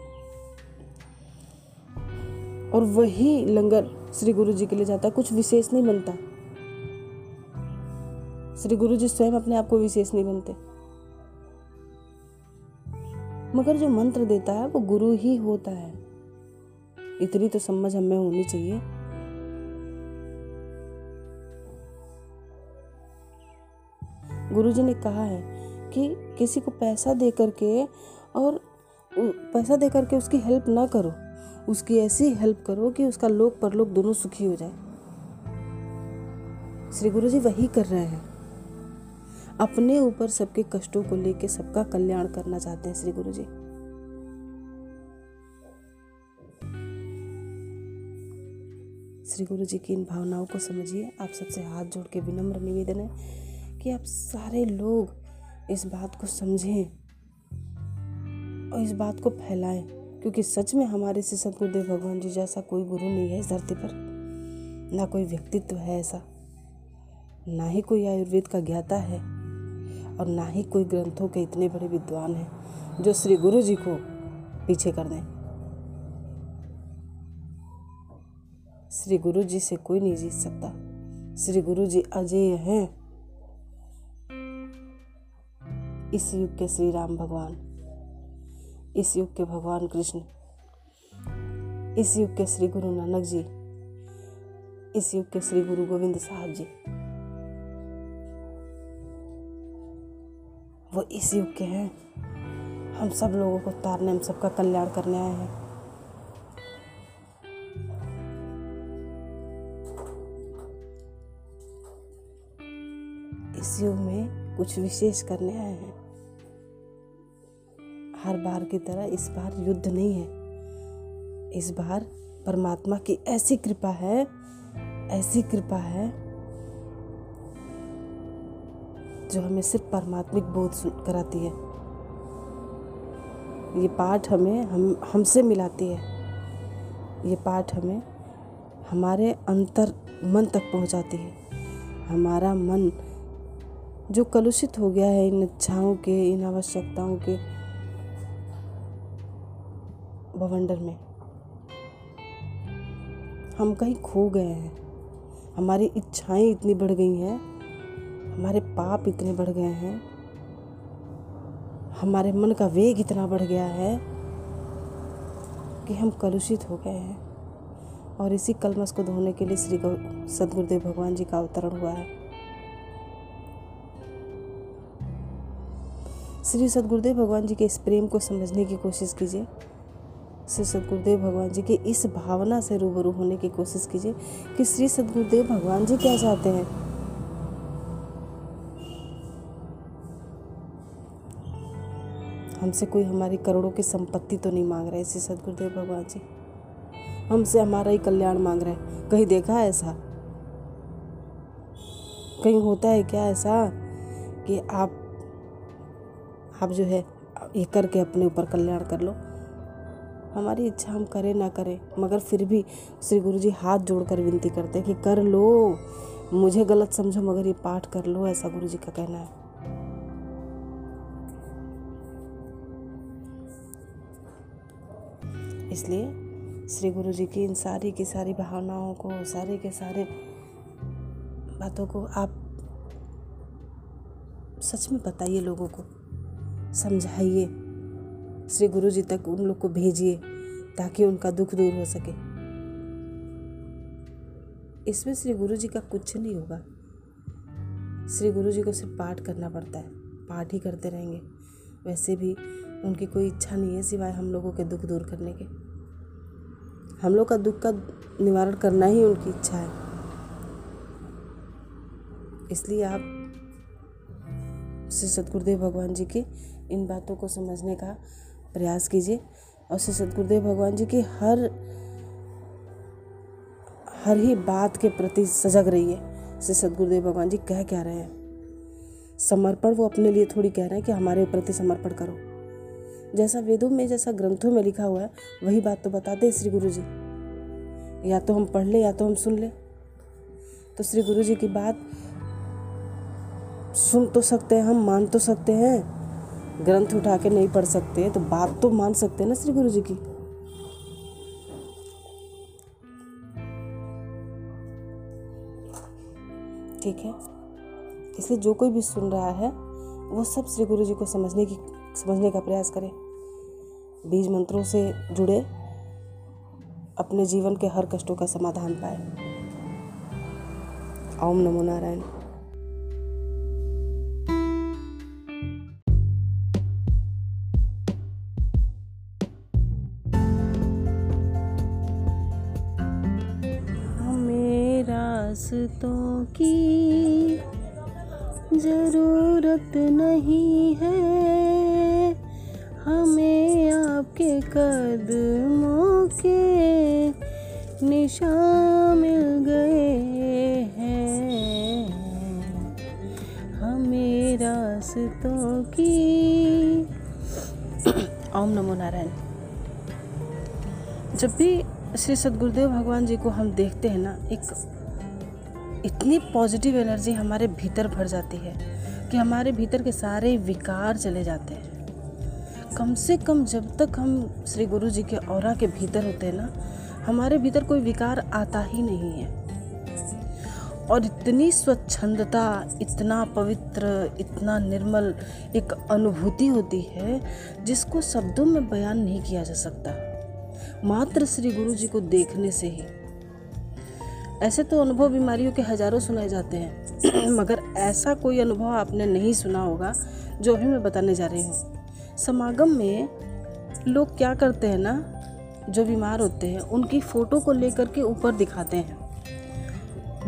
और 2.71 2.83
वही 2.83 3.45
लंगर 3.45 4.11
श्री 4.13 4.33
गुरु 4.33 4.53
जी 4.53 4.65
के 4.65 4.75
लिए 4.75 4.85
जाता 4.85 5.07
है, 5.07 5.11
कुछ 5.11 5.33
विशेष 5.33 5.73
नहीं 5.73 5.83
बनता। 5.83 6.13
श्री 8.61 8.75
गुरु 8.75 8.95
जी 8.95 9.07
स्वयं 9.07 9.31
अपने 9.31 9.55
आप 9.55 9.69
को 9.69 9.77
विशेष 9.77 10.13
नहीं 10.13 10.25
बनते। 10.25 10.53
मगर 13.57 13.77
जो 13.77 13.89
मंत्र 13.89 14.25
देता 14.25 14.53
है, 14.53 14.67
वो 14.67 14.79
गुरु 14.79 15.11
ही 15.11 15.35
होता 15.35 15.71
है। 15.71 15.96
इतनी 17.21 17.49
तो 17.49 17.59
समझ 17.59 17.95
हमें 17.95 18.17
होनी 18.17 18.43
चाहिए। 18.43 18.81
गुरु 24.53 24.71
जी 24.71 24.83
ने 24.83 24.93
कहा 24.93 25.23
है 25.23 25.41
कि 25.89 26.15
किसी 26.37 26.59
को 26.59 26.71
पैसा 26.71 27.13
दे 27.13 27.31
करके 27.31 27.85
और 28.35 28.59
पैसा 29.19 29.75
दे 29.75 29.89
करके 29.89 30.15
उसकी 30.15 30.37
हेल्प 30.37 30.65
ना 30.67 30.87
करो। 30.87 31.13
उसकी 31.71 31.97
ऐसी 31.97 32.33
हेल्प 32.33 32.63
करो 32.67 32.89
कि 32.89 33.05
उसका 33.05 33.27
लोक 33.27 33.59
परलोक 33.59 33.87
दोनों 33.87 34.13
सुखी 34.13 34.45
हो 34.45 34.55
जाए। 34.55 34.71
श्री 36.91 37.09
गुरु 37.09 37.29
जी 37.29 37.39
वही 37.39 37.67
कर 37.67 37.85
रहे 37.85 38.05
हैं। 38.05 38.21
अपने 39.59 39.99
ऊपर 39.99 40.27
सबके 40.27 40.63
कष्टों 40.63 41.03
को 41.03 41.15
लेके 41.15 41.47
सबका 41.47 41.83
कल्याण 41.83 42.27
करना 42.27 42.59
चाहते 42.59 42.89
हैं 42.89 42.95
श्री 42.95 43.11
गुरु 43.11 43.31
जी 43.31 43.45
श्री 49.37 49.45
गुरु 49.45 49.65
जी 49.65 49.77
की 49.77 49.93
इन 49.93 50.03
भावनाओं 50.03 50.45
को 50.45 50.59
समझिए। 50.59 51.11
आप 51.21 51.29
सबसे 51.29 51.61
हाथ 51.61 51.85
जोड़ 51.85 52.05
के 52.13 52.19
विनम्र 52.19 52.59
निवेदन 52.59 52.99
है 52.99 53.79
कि 53.79 53.91
आप 53.91 54.03
सारे 54.03 54.63
लोग 54.65 55.71
इस 55.71 55.85
बात 55.85 56.15
को 56.15 56.27
समझें 56.27 56.85
और 58.71 58.81
इस 58.81 58.91
बात 58.91 59.19
को 59.19 59.29
फैलाएँ, 59.29 59.83
क्योंकि 60.21 60.43
सच 60.43 60.73
में 60.75 60.85
हमारे 60.85 61.21
से 61.21 61.37
सतगुरुदेव 61.37 61.83
भगवान 61.83 62.19
जी 62.19 62.29
जैसा 62.29 62.61
कोई 62.61 62.83
गुरु 62.83 63.03
नहीं 63.03 63.29
है 63.29 63.39
इस 63.39 63.49
धरती 63.49 63.75
पर। 63.75 63.89
ना 64.93 65.05
कोई 65.05 65.23
व्यक्तित्व 65.25 65.75
है 65.75 65.99
ऐसा, 65.99 66.21
ना 67.47 67.67
ही 67.67 67.81
कोई 67.81 68.05
आयुर्वेद 68.05 68.47
का 68.47 68.59
ज्ञाता 68.59 68.97
है 68.97 69.19
और 70.17 70.27
ना 70.27 70.47
ही 70.47 70.63
कोई 70.63 70.83
ग्रंथों 70.85 71.27
के 71.27 71.43
इतने 71.43 71.69
बड़े 71.69 71.87
विद्वान 71.87 72.35
हैं 72.35 73.03
जो 73.03 73.13
श्री 73.13 73.37
गुरु 73.37 73.61
जी 73.61 73.75
को 73.75 73.97
पीछे 74.67 74.91
कर 74.91 75.07
दें। 75.07 75.36
श्री 78.97 79.17
गुरु 79.17 79.43
जी 79.43 79.59
से 79.59 79.75
कोई 79.75 79.99
नहीं 79.99 80.15
जीत 80.15 80.31
सकता। 80.31 80.69
श्री 81.35 81.61
गुरु 81.61 81.85
जी 81.85 82.01
अजय 82.01 82.55
हैं। 82.55 82.83
इस 86.11 86.33
युग 86.33 86.57
के 86.57 86.67
श्री 86.67 86.91
राम 86.91 87.17
भगवान, 87.17 87.53
इस 88.95 89.17
युग 89.17 89.35
के 89.35 89.43
भगवान 89.43 89.87
कृष्ण, 89.87 90.19
इस 91.97 92.17
युग 92.17 92.35
के 92.37 92.45
श्री 92.45 92.67
गुरु 92.67 92.91
नानक 92.91 93.23
जी, 93.23 93.39
इस 94.99 95.13
युग 95.15 95.25
के 95.25 95.41
श्री 95.41 95.61
गुरु 95.61 95.85
गोविंद 95.85 96.17
साहब 96.17 96.53
जी, 96.53 96.63
वो 100.93 101.01
इस 101.11 101.33
युग 101.33 101.55
के 101.57 101.63
हैं। 101.63 101.91
हम 102.93 103.09
सब 103.09 103.27
लोगों 103.27 103.59
को 103.59 103.71
तारने, 103.71 104.11
हम 104.11 104.19
सबका 104.19 104.49
कल्याण 104.49 104.89
करने 104.89 105.17
आए 105.17 105.33
हैं। 105.33 105.66
युग 113.81 113.95
में 113.95 114.57
कुछ 114.57 114.79
विशेष 114.79 115.21
करने 115.21 115.57
आए 115.57 115.73
हैं। 115.73 116.07
हर 118.23 118.37
बार 118.37 118.63
की 118.63 118.79
तरह 118.79 119.03
इस 119.03 119.27
बार 119.29 119.65
युद्ध 119.67 119.87
नहीं 119.87 120.13
है। 120.13 120.37
इस 121.51 121.71
बार 121.71 122.05
परमात्मा 122.45 122.97
की 122.97 123.13
ऐसी 123.13 123.57
कृपा 123.57 123.89
है, 123.89 124.27
ऐसी 125.09 125.41
कृपा 125.41 125.77
है 125.77 126.27
जो 129.29 129.41
हमें 129.41 129.61
सिर्फ़ 129.61 129.85
परमात्मिक 129.85 130.43
बोध 130.43 130.71
कराती 131.05 131.37
है। 131.37 131.51
ये 133.81 133.87
पाठ 133.87 134.31
हमें, 134.31 134.63
हम, 134.63 135.01
हमसे 135.13 135.41
मिलाती 135.41 135.87
है। 135.87 135.99
ये 137.29 137.35
पाठ 137.35 137.75
हमें 137.75 138.03
हमारे 138.89 139.33
अंतर 139.33 139.93
मन 140.23 140.45
तक 140.45 140.59
पहुंचाती 140.59 141.17
है। 141.17 141.31
हमारा 142.05 142.53
मन 142.53 142.91
जो 144.11 144.23
कलुषित 144.23 144.79
हो 144.79 144.89
गया 144.89 145.07
है 145.07 145.27
इन 145.27 145.43
इच्छाओं 145.43 145.95
के, 145.95 146.29
इन 146.29 146.43
आवश्यकताओं 146.43 147.15
के 147.17 147.35
बवंडर 150.39 150.79
में। 150.79 150.99
हम 153.57 153.73
कहीं 153.73 153.95
खो 153.95 154.29
गए 154.29 154.45
हैं। 154.45 154.77
हमारी 155.55 155.85
इच्छाएँ 155.97 156.51
इतनी 156.51 156.73
बढ़ 156.73 156.91
गई 156.91 157.15
हैं, 157.15 157.39
हमारे 158.33 158.59
पाप 158.59 159.07
इतने 159.07 159.33
बढ़ 159.33 159.49
गए 159.49 159.61
हैं, 159.61 160.01
हमारे 162.01 162.31
मन 162.31 162.51
का 162.51 162.67
वेग 162.67 162.99
इतना 162.99 163.27
बढ़ 163.27 163.41
गया 163.41 163.65
है 163.65 163.99
कि 165.87 165.93
हम 165.93 166.09
कलुषित 166.09 166.69
हो 166.69 166.77
गए 166.77 166.97
हैं। 166.97 167.27
और 168.17 168.33
इसी 168.33 168.53
कलमस 168.53 168.91
को 168.91 169.03
धोने 169.03 169.31
के 169.31 169.45
लिए 169.45 169.57
श्री 169.57 169.77
सदगुरुदेव 170.27 170.79
भगवान 170.79 171.15
जी 171.15 171.23
का 171.23 171.39
अवतरण 171.39 171.79
हुआ 171.79 171.91
है। 171.91 172.16
श्री 176.47 176.69
सदगुरुदेव 176.69 177.13
भगवान 177.13 177.47
जी 177.47 177.55
के 177.55 177.65
इस 177.65 177.77
प्रेम 177.77 178.07
को 178.07 178.19
समझने 178.19 178.65
की 178.65 178.75
कोशिश 178.75 179.13
कीजिए। 179.13 179.47
श्री 180.49 180.65
सदगुरुदेव 180.65 181.19
भगवान 181.19 181.49
जी 181.49 181.61
की 181.61 181.73
इस 181.73 182.05
भावना 182.05 182.61
से 182.61 182.77
रूबरू 182.77 183.11
होने 183.11 183.37
की 183.37 183.49
कोशिश 183.49 183.87
कीजिए 183.91 184.13
कि 184.57 184.65
श्री 184.65 184.89
सदगुरुदेव 184.89 185.47
भगवान 185.47 185.85
जी 185.85 185.97
क्या 185.97 186.17
चाहते 186.17 186.49
हैं। 186.49 186.63
हमसे 192.61 192.85
कोई 192.85 193.03
हमारी 193.03 193.37
करोड़ों 193.37 193.71
की 193.71 193.83
संपत्ति 193.83 194.37
तो 194.37 194.51
नहीं 194.51 194.65
मांग 194.65 194.89
रहे 194.89 195.03
श्री 195.03 195.21
सदगुरुदेव 195.21 195.69
भगवान 195.69 196.03
जी। 196.03 196.21
हमसे 197.27 197.59
हमारा 197.59 197.91
ही 197.91 197.97
कल्याण 197.97 198.37
मांग 198.37 198.61
रहे 198.61 198.73
हैं। 198.73 199.09
कहीं 199.09 199.25
देखा 199.25 199.53
है 199.53 199.69
ऐसा? 199.69 199.95
कहीं 202.43 202.61
होता 202.61 202.89
है 202.89 203.03
क्या 203.03 203.25
ऐसा 203.25 203.71
कि 204.47 204.59
आप 204.59 205.03
आप 206.63 206.71
जो 206.71 206.83
है, 206.83 207.05
ये 207.55 207.63
करके 207.63 207.99
अपने 207.99 208.25
ऊपर 208.25 208.45
कल्याण 208.45 208.79
कर 208.79 209.01
लो। 209.01 209.11
हमारी 210.33 210.67
इच्छा 210.67 210.91
हम 210.91 211.05
करें 211.05 211.33
ना 211.33 211.49
करें, 211.49 211.79
मगर 211.99 212.19
फिर 212.19 212.45
भी 212.45 212.65
श्री 213.03 213.19
गुरु 213.19 213.39
जी 213.39 213.49
हाथ 213.49 213.79
जोड़कर 213.79 214.21
विनती 214.21 214.49
करते 214.49 214.79
हैं 214.79 214.87
कि 214.87 215.03
कर 215.03 215.23
लो। 215.23 215.77
मुझे 216.33 216.65
गलत 216.65 216.93
समझो, 216.93 217.21
मगर 217.21 217.47
ये 217.47 217.53
पाठ 217.53 217.85
कर 217.85 218.05
लो, 218.05 218.27
ऐसा 218.27 218.49
गुरु 218.49 218.67
जी 218.67 218.77
का 218.77 218.91
कहना 218.91 219.17
है। 219.17 219.45
इसलिए 225.71 226.05
श्री 226.67 226.91
गुरु 226.91 227.11
जी 227.11 227.25
की 227.25 227.43
इन 227.43 227.53
सारी 227.53 227.91
की 227.91 228.05
सारी 228.05 228.33
भावनाओं 228.33 228.93
को, 228.93 229.23
सारे 229.25 229.57
के 229.57 229.71
सारे 229.71 230.07
बातों 231.59 231.87
को 231.87 232.05
आप 232.05 232.43
सच 234.61 234.91
में 234.91 235.01
बताइए 235.01 235.39
लोगों 235.39 235.67
को। 235.67 235.96
समझाइए। 236.77 237.45
श्री 238.49 238.67
गुरु 238.67 238.89
जी 238.89 239.01
तक 239.01 239.27
उन 239.27 239.45
लोग 239.45 239.59
को 239.59 239.69
भेजिए, 239.69 240.15
ताकि 240.77 241.05
उनका 241.05 241.31
दुख 241.31 241.55
दूर 241.55 241.73
हो 241.73 241.85
सके। 241.85 242.11
इसमें 244.91 245.13
श्री 245.13 245.33
गुरु 245.33 245.55
जी 245.55 245.67
का 245.67 245.79
कुछ 245.79 246.17
नहीं 246.17 246.35
होगा। 246.35 246.59
श्री 248.07 248.31
गुरु 248.31 248.51
जी 248.51 248.61
को 248.61 248.71
सिर्फ़ 248.71 248.93
पाठ 248.93 249.19
करना 249.19 249.49
पड़ता 249.49 249.79
है। 249.79 249.89
पाठ 250.25 250.53
ही 250.53 250.59
करते 250.59 250.89
रहेंगे। 250.89 251.21
वैसे 251.85 252.15
भी 252.15 252.33
उनकी 252.85 253.05
कोई 253.05 253.27
इच्छा 253.27 253.55
नहीं 253.55 253.75
है 253.75 253.83
सिवाय 253.83 254.11
हम 254.11 254.31
लोगों 254.31 254.51
के 254.51 254.63
दुख 254.63 254.85
दूर 254.85 255.03
करने 255.03 255.33
के। 255.33 255.45
हम 257.01 257.15
लोग 257.15 257.27
का 257.27 257.37
दुख 257.37 257.59
का 257.65 257.71
निवारण 258.23 258.55
करना 258.55 258.85
ही 258.85 259.03
उनकी 259.03 259.29
इच्छा 259.29 259.57
है। 259.57 259.69
इसलिए 262.51 262.83
आप, 262.83 262.99
श्री 264.91 265.09
सतगुरुदेव 265.09 265.59
भगवान 265.59 265.93
जी 265.93 266.05
की 266.05 266.25
इन 266.71 266.87
बातों 266.87 267.15
को 267.15 267.27
समझने 267.27 267.75
का 267.75 267.97
प्रयास 268.53 268.87
कीजिए। 268.87 269.19
और 269.71 269.77
श्री 269.77 269.93
सतगुरुदेव 269.93 270.41
भगवान 270.41 270.75
जी 270.75 270.85
की 270.85 271.01
हर 271.01 271.67
हर 274.05 274.17
ही 274.17 274.35
बात 274.35 274.77
के 274.77 274.89
प्रति 274.89 275.25
सजग 275.25 275.67
रहिए। 275.67 275.95
श्री 276.41 276.53
सतगुरुदेव 276.53 277.11
भगवान 277.11 277.29
जी 277.29 277.37
कह 277.37 277.63
क्या 277.63 277.81
रहे 277.81 277.95
हैं? 277.95 278.17
समर्पण 279.19 279.73
वो 279.73 279.85
अपने 279.85 280.11
लिए 280.11 280.25
थोड़ी 280.25 280.49
कह 280.49 280.65
रहे 280.65 280.75
हैं 280.75 280.85
कि 280.85 280.91
हमारे 280.91 281.25
प्रति 281.25 281.53
समर्पण 281.53 281.89
करो। 281.89 282.13
जैसा 283.17 283.39
वेदों 283.39 283.69
में, 283.69 283.87
जैसा 283.87 284.11
ग्रंथों 284.11 284.51
में 284.51 284.63
लिखा 284.63 284.83
हुआ 284.83 285.01
है, 285.01 285.11
वही 285.43 285.61
बात 285.61 285.83
तो 285.83 285.89
बताते 285.89 286.25
हैं 286.25 286.33
श्री 286.33 286.49
गुरु 286.49 286.69
जी 286.69 286.81
या 288.11 288.19
तो 288.19 288.33
हम 288.33 288.45
पढ़ 288.45 288.65
लें, 288.65 288.81
या 288.81 288.91
तो 288.91 289.05
हम 289.05 289.15
सुन 289.15 289.39
ले। 289.39 289.47
तो 290.77 290.83
श्री 290.83 291.01
गुरु 291.03 291.23
जी 291.23 291.35
की 291.35 291.47
बात 291.47 291.77
सुन 293.77 294.07
तो 294.07 294.21
सकते 294.21 294.55
हैं, 294.55 294.63
हम 294.63 294.85
मान 294.85 295.05
तो 295.05 295.19
सकते 295.19 295.51
हैं। 295.51 295.96
ग्रंथ 296.61 296.93
उठा 296.95 297.17
के 297.17 297.29
नहीं 297.29 297.47
पढ़ 297.47 297.65
सकते 297.65 298.09
तो 298.09 298.19
बात 298.19 298.61
तो 298.61 298.69
मान 298.69 298.93
सकते 298.93 299.23
हैं 299.23 299.29
ना 299.29 299.35
श्री 299.35 299.53
गुरु 299.53 299.69
जी 299.69 299.81
की। 299.81 299.95
ठीक 306.81 306.97
है? 306.97 307.13
इसलिए 308.19 308.39
जो 308.39 308.53
कोई 308.53 308.69
भी 308.69 308.81
सुन 308.81 309.11
रहा 309.11 309.29
है, 309.29 309.51
वो 310.09 310.23
सब 310.23 310.45
श्री 310.45 310.65
गुरु 310.65 310.85
जी 310.85 310.93
को 310.93 311.05
समझने 311.05 311.45
की, 311.45 311.57
समझने 311.95 312.31
का 312.31 312.39
प्रयास 312.39 312.69
करें। 312.69 312.91
बीज 314.07 314.27
मंत्रों 314.27 314.63
से 314.63 314.93
जुड़े, 315.13 315.39
अपने 316.97 317.25
जीवन 317.25 317.55
के 317.55 317.67
हर 317.67 317.85
कष्टों 317.85 318.15
का 318.15 318.25
समाधान 318.25 318.73
पाए। 318.73 318.97
ओम 321.29 321.37
नमो 321.37 321.61
नारायण। 321.61 322.01
रास्तों 335.67 336.25
की 336.25 337.37
ज़रूरत 338.59 339.71
नहीं 339.75 340.75
है। 340.75 342.13
हमें 342.85 343.71
आपके 343.71 344.39
कदमों 344.39 346.07
के 346.21 347.09
निशान 347.85 348.97
मिल 348.97 349.43
गए 349.47 350.63
हैं। 350.77 351.87
हमें 353.53 354.37
रास्तों 354.37 355.63
की 355.63 355.93
ओम 358.35 358.49
नमो 358.49 358.73
नारायण। 358.73 359.09
जब 361.17 361.35
भी 361.37 361.63
श्री 361.97 362.15
सदगुरुदेव 362.15 362.69
भगवान 362.69 363.05
जी 363.05 363.17
को 363.17 363.29
हम 363.29 363.51
देखते 363.51 363.89
हैं 363.89 363.97
ना, 363.97 364.17
एक 364.31 364.39
इतनी 365.85 366.19
पॉजिटिव 366.19 366.77
एनर्जी 366.77 367.11
हमारे 367.11 367.47
भीतर 367.47 367.87
भर 367.87 368.07
जाती 368.07 368.37
है 368.37 368.53
कि 369.11 369.17
हमारे 369.17 369.51
भीतर 369.51 369.83
के 369.83 369.91
सारे 369.91 370.37
विकार 370.37 370.97
चले 370.97 371.23
जाते 371.23 371.53
हैं। 371.53 371.87
कम 372.77 372.93
से 372.93 373.17
कम 373.17 373.45
जब 373.45 373.77
तक 373.77 373.99
हम 373.99 374.33
श्री 374.47 374.65
गुरु 374.65 374.89
जी 374.89 375.03
के 375.03 375.15
और 375.15 375.55
के 375.55 375.67
भीतर 375.67 376.05
होते 376.05 376.25
हैं 376.25 376.33
ना, 376.33 376.53
हमारे 377.05 377.37
भीतर 377.37 377.63
कोई 377.63 377.79
विकार 377.79 378.19
आता 378.19 378.61
ही 378.61 378.81
नहीं 378.81 379.11
है। 379.11 379.47
और 380.89 381.05
इतनी 381.05 381.51
स्वच्छंदता, 381.51 382.69
इतना 382.81 383.25
पवित्र, 383.25 384.11
इतना 384.19 384.59
निर्मल 384.59 385.15
एक 385.55 385.73
अनुभूति 385.91 386.47
होती 386.47 386.81
है, 386.81 387.21
जिसको 387.65 388.01
शब्दों 388.01 388.45
में 388.45 388.69
बयान 388.69 388.97
नहीं 388.97 389.21
किया 389.21 389.43
जा 389.43 389.53
सकता। 389.53 389.91
मात्र 390.87 391.25
श्री 391.25 391.51
गुरु 391.51 391.75
जी 391.75 391.87
को 391.87 391.99
देखने 391.99 392.51
से 392.51 392.67
ही 392.67 392.81
ऐसे 394.43 394.63
तो 394.63 394.81
अनुभव 394.81 395.09
बीमारियों 395.09 395.51
के 395.51 395.61
हज़ारों 395.61 395.99
सुनाए 395.99 396.29
जाते 396.29 396.57
हैं। 396.57 397.29
मगर 397.39 397.59
ऐसा 397.77 398.13
कोई 398.13 398.39
अनुभव 398.39 398.65
आपने 398.65 399.05
नहीं 399.05 399.33
सुना 399.33 399.61
होगा, 399.61 399.93
जो 400.41 400.55
अभी 400.55 400.65
मैं 400.65 400.83
बताने 400.83 401.15
जा 401.15 401.25
रही 401.25 401.43
हूँ। 401.43 401.73
समागम 402.17 402.69
में 402.69 403.09
लोग 403.87 404.17
क्या 404.17 404.35
करते 404.35 404.67
हैं 404.67 404.77
ना, 404.77 405.13
जो 405.69 405.85
बीमार 405.85 406.19
होते 406.19 406.47
हैं, 406.47 406.59
उनकी 406.59 406.99
फ़ोटो 406.99 407.39
को 407.39 407.51
लेकर 407.51 407.85
के 407.85 408.01
ऊपर 408.01 408.31
दिखाते 408.31 408.77
हैं। 408.77 408.97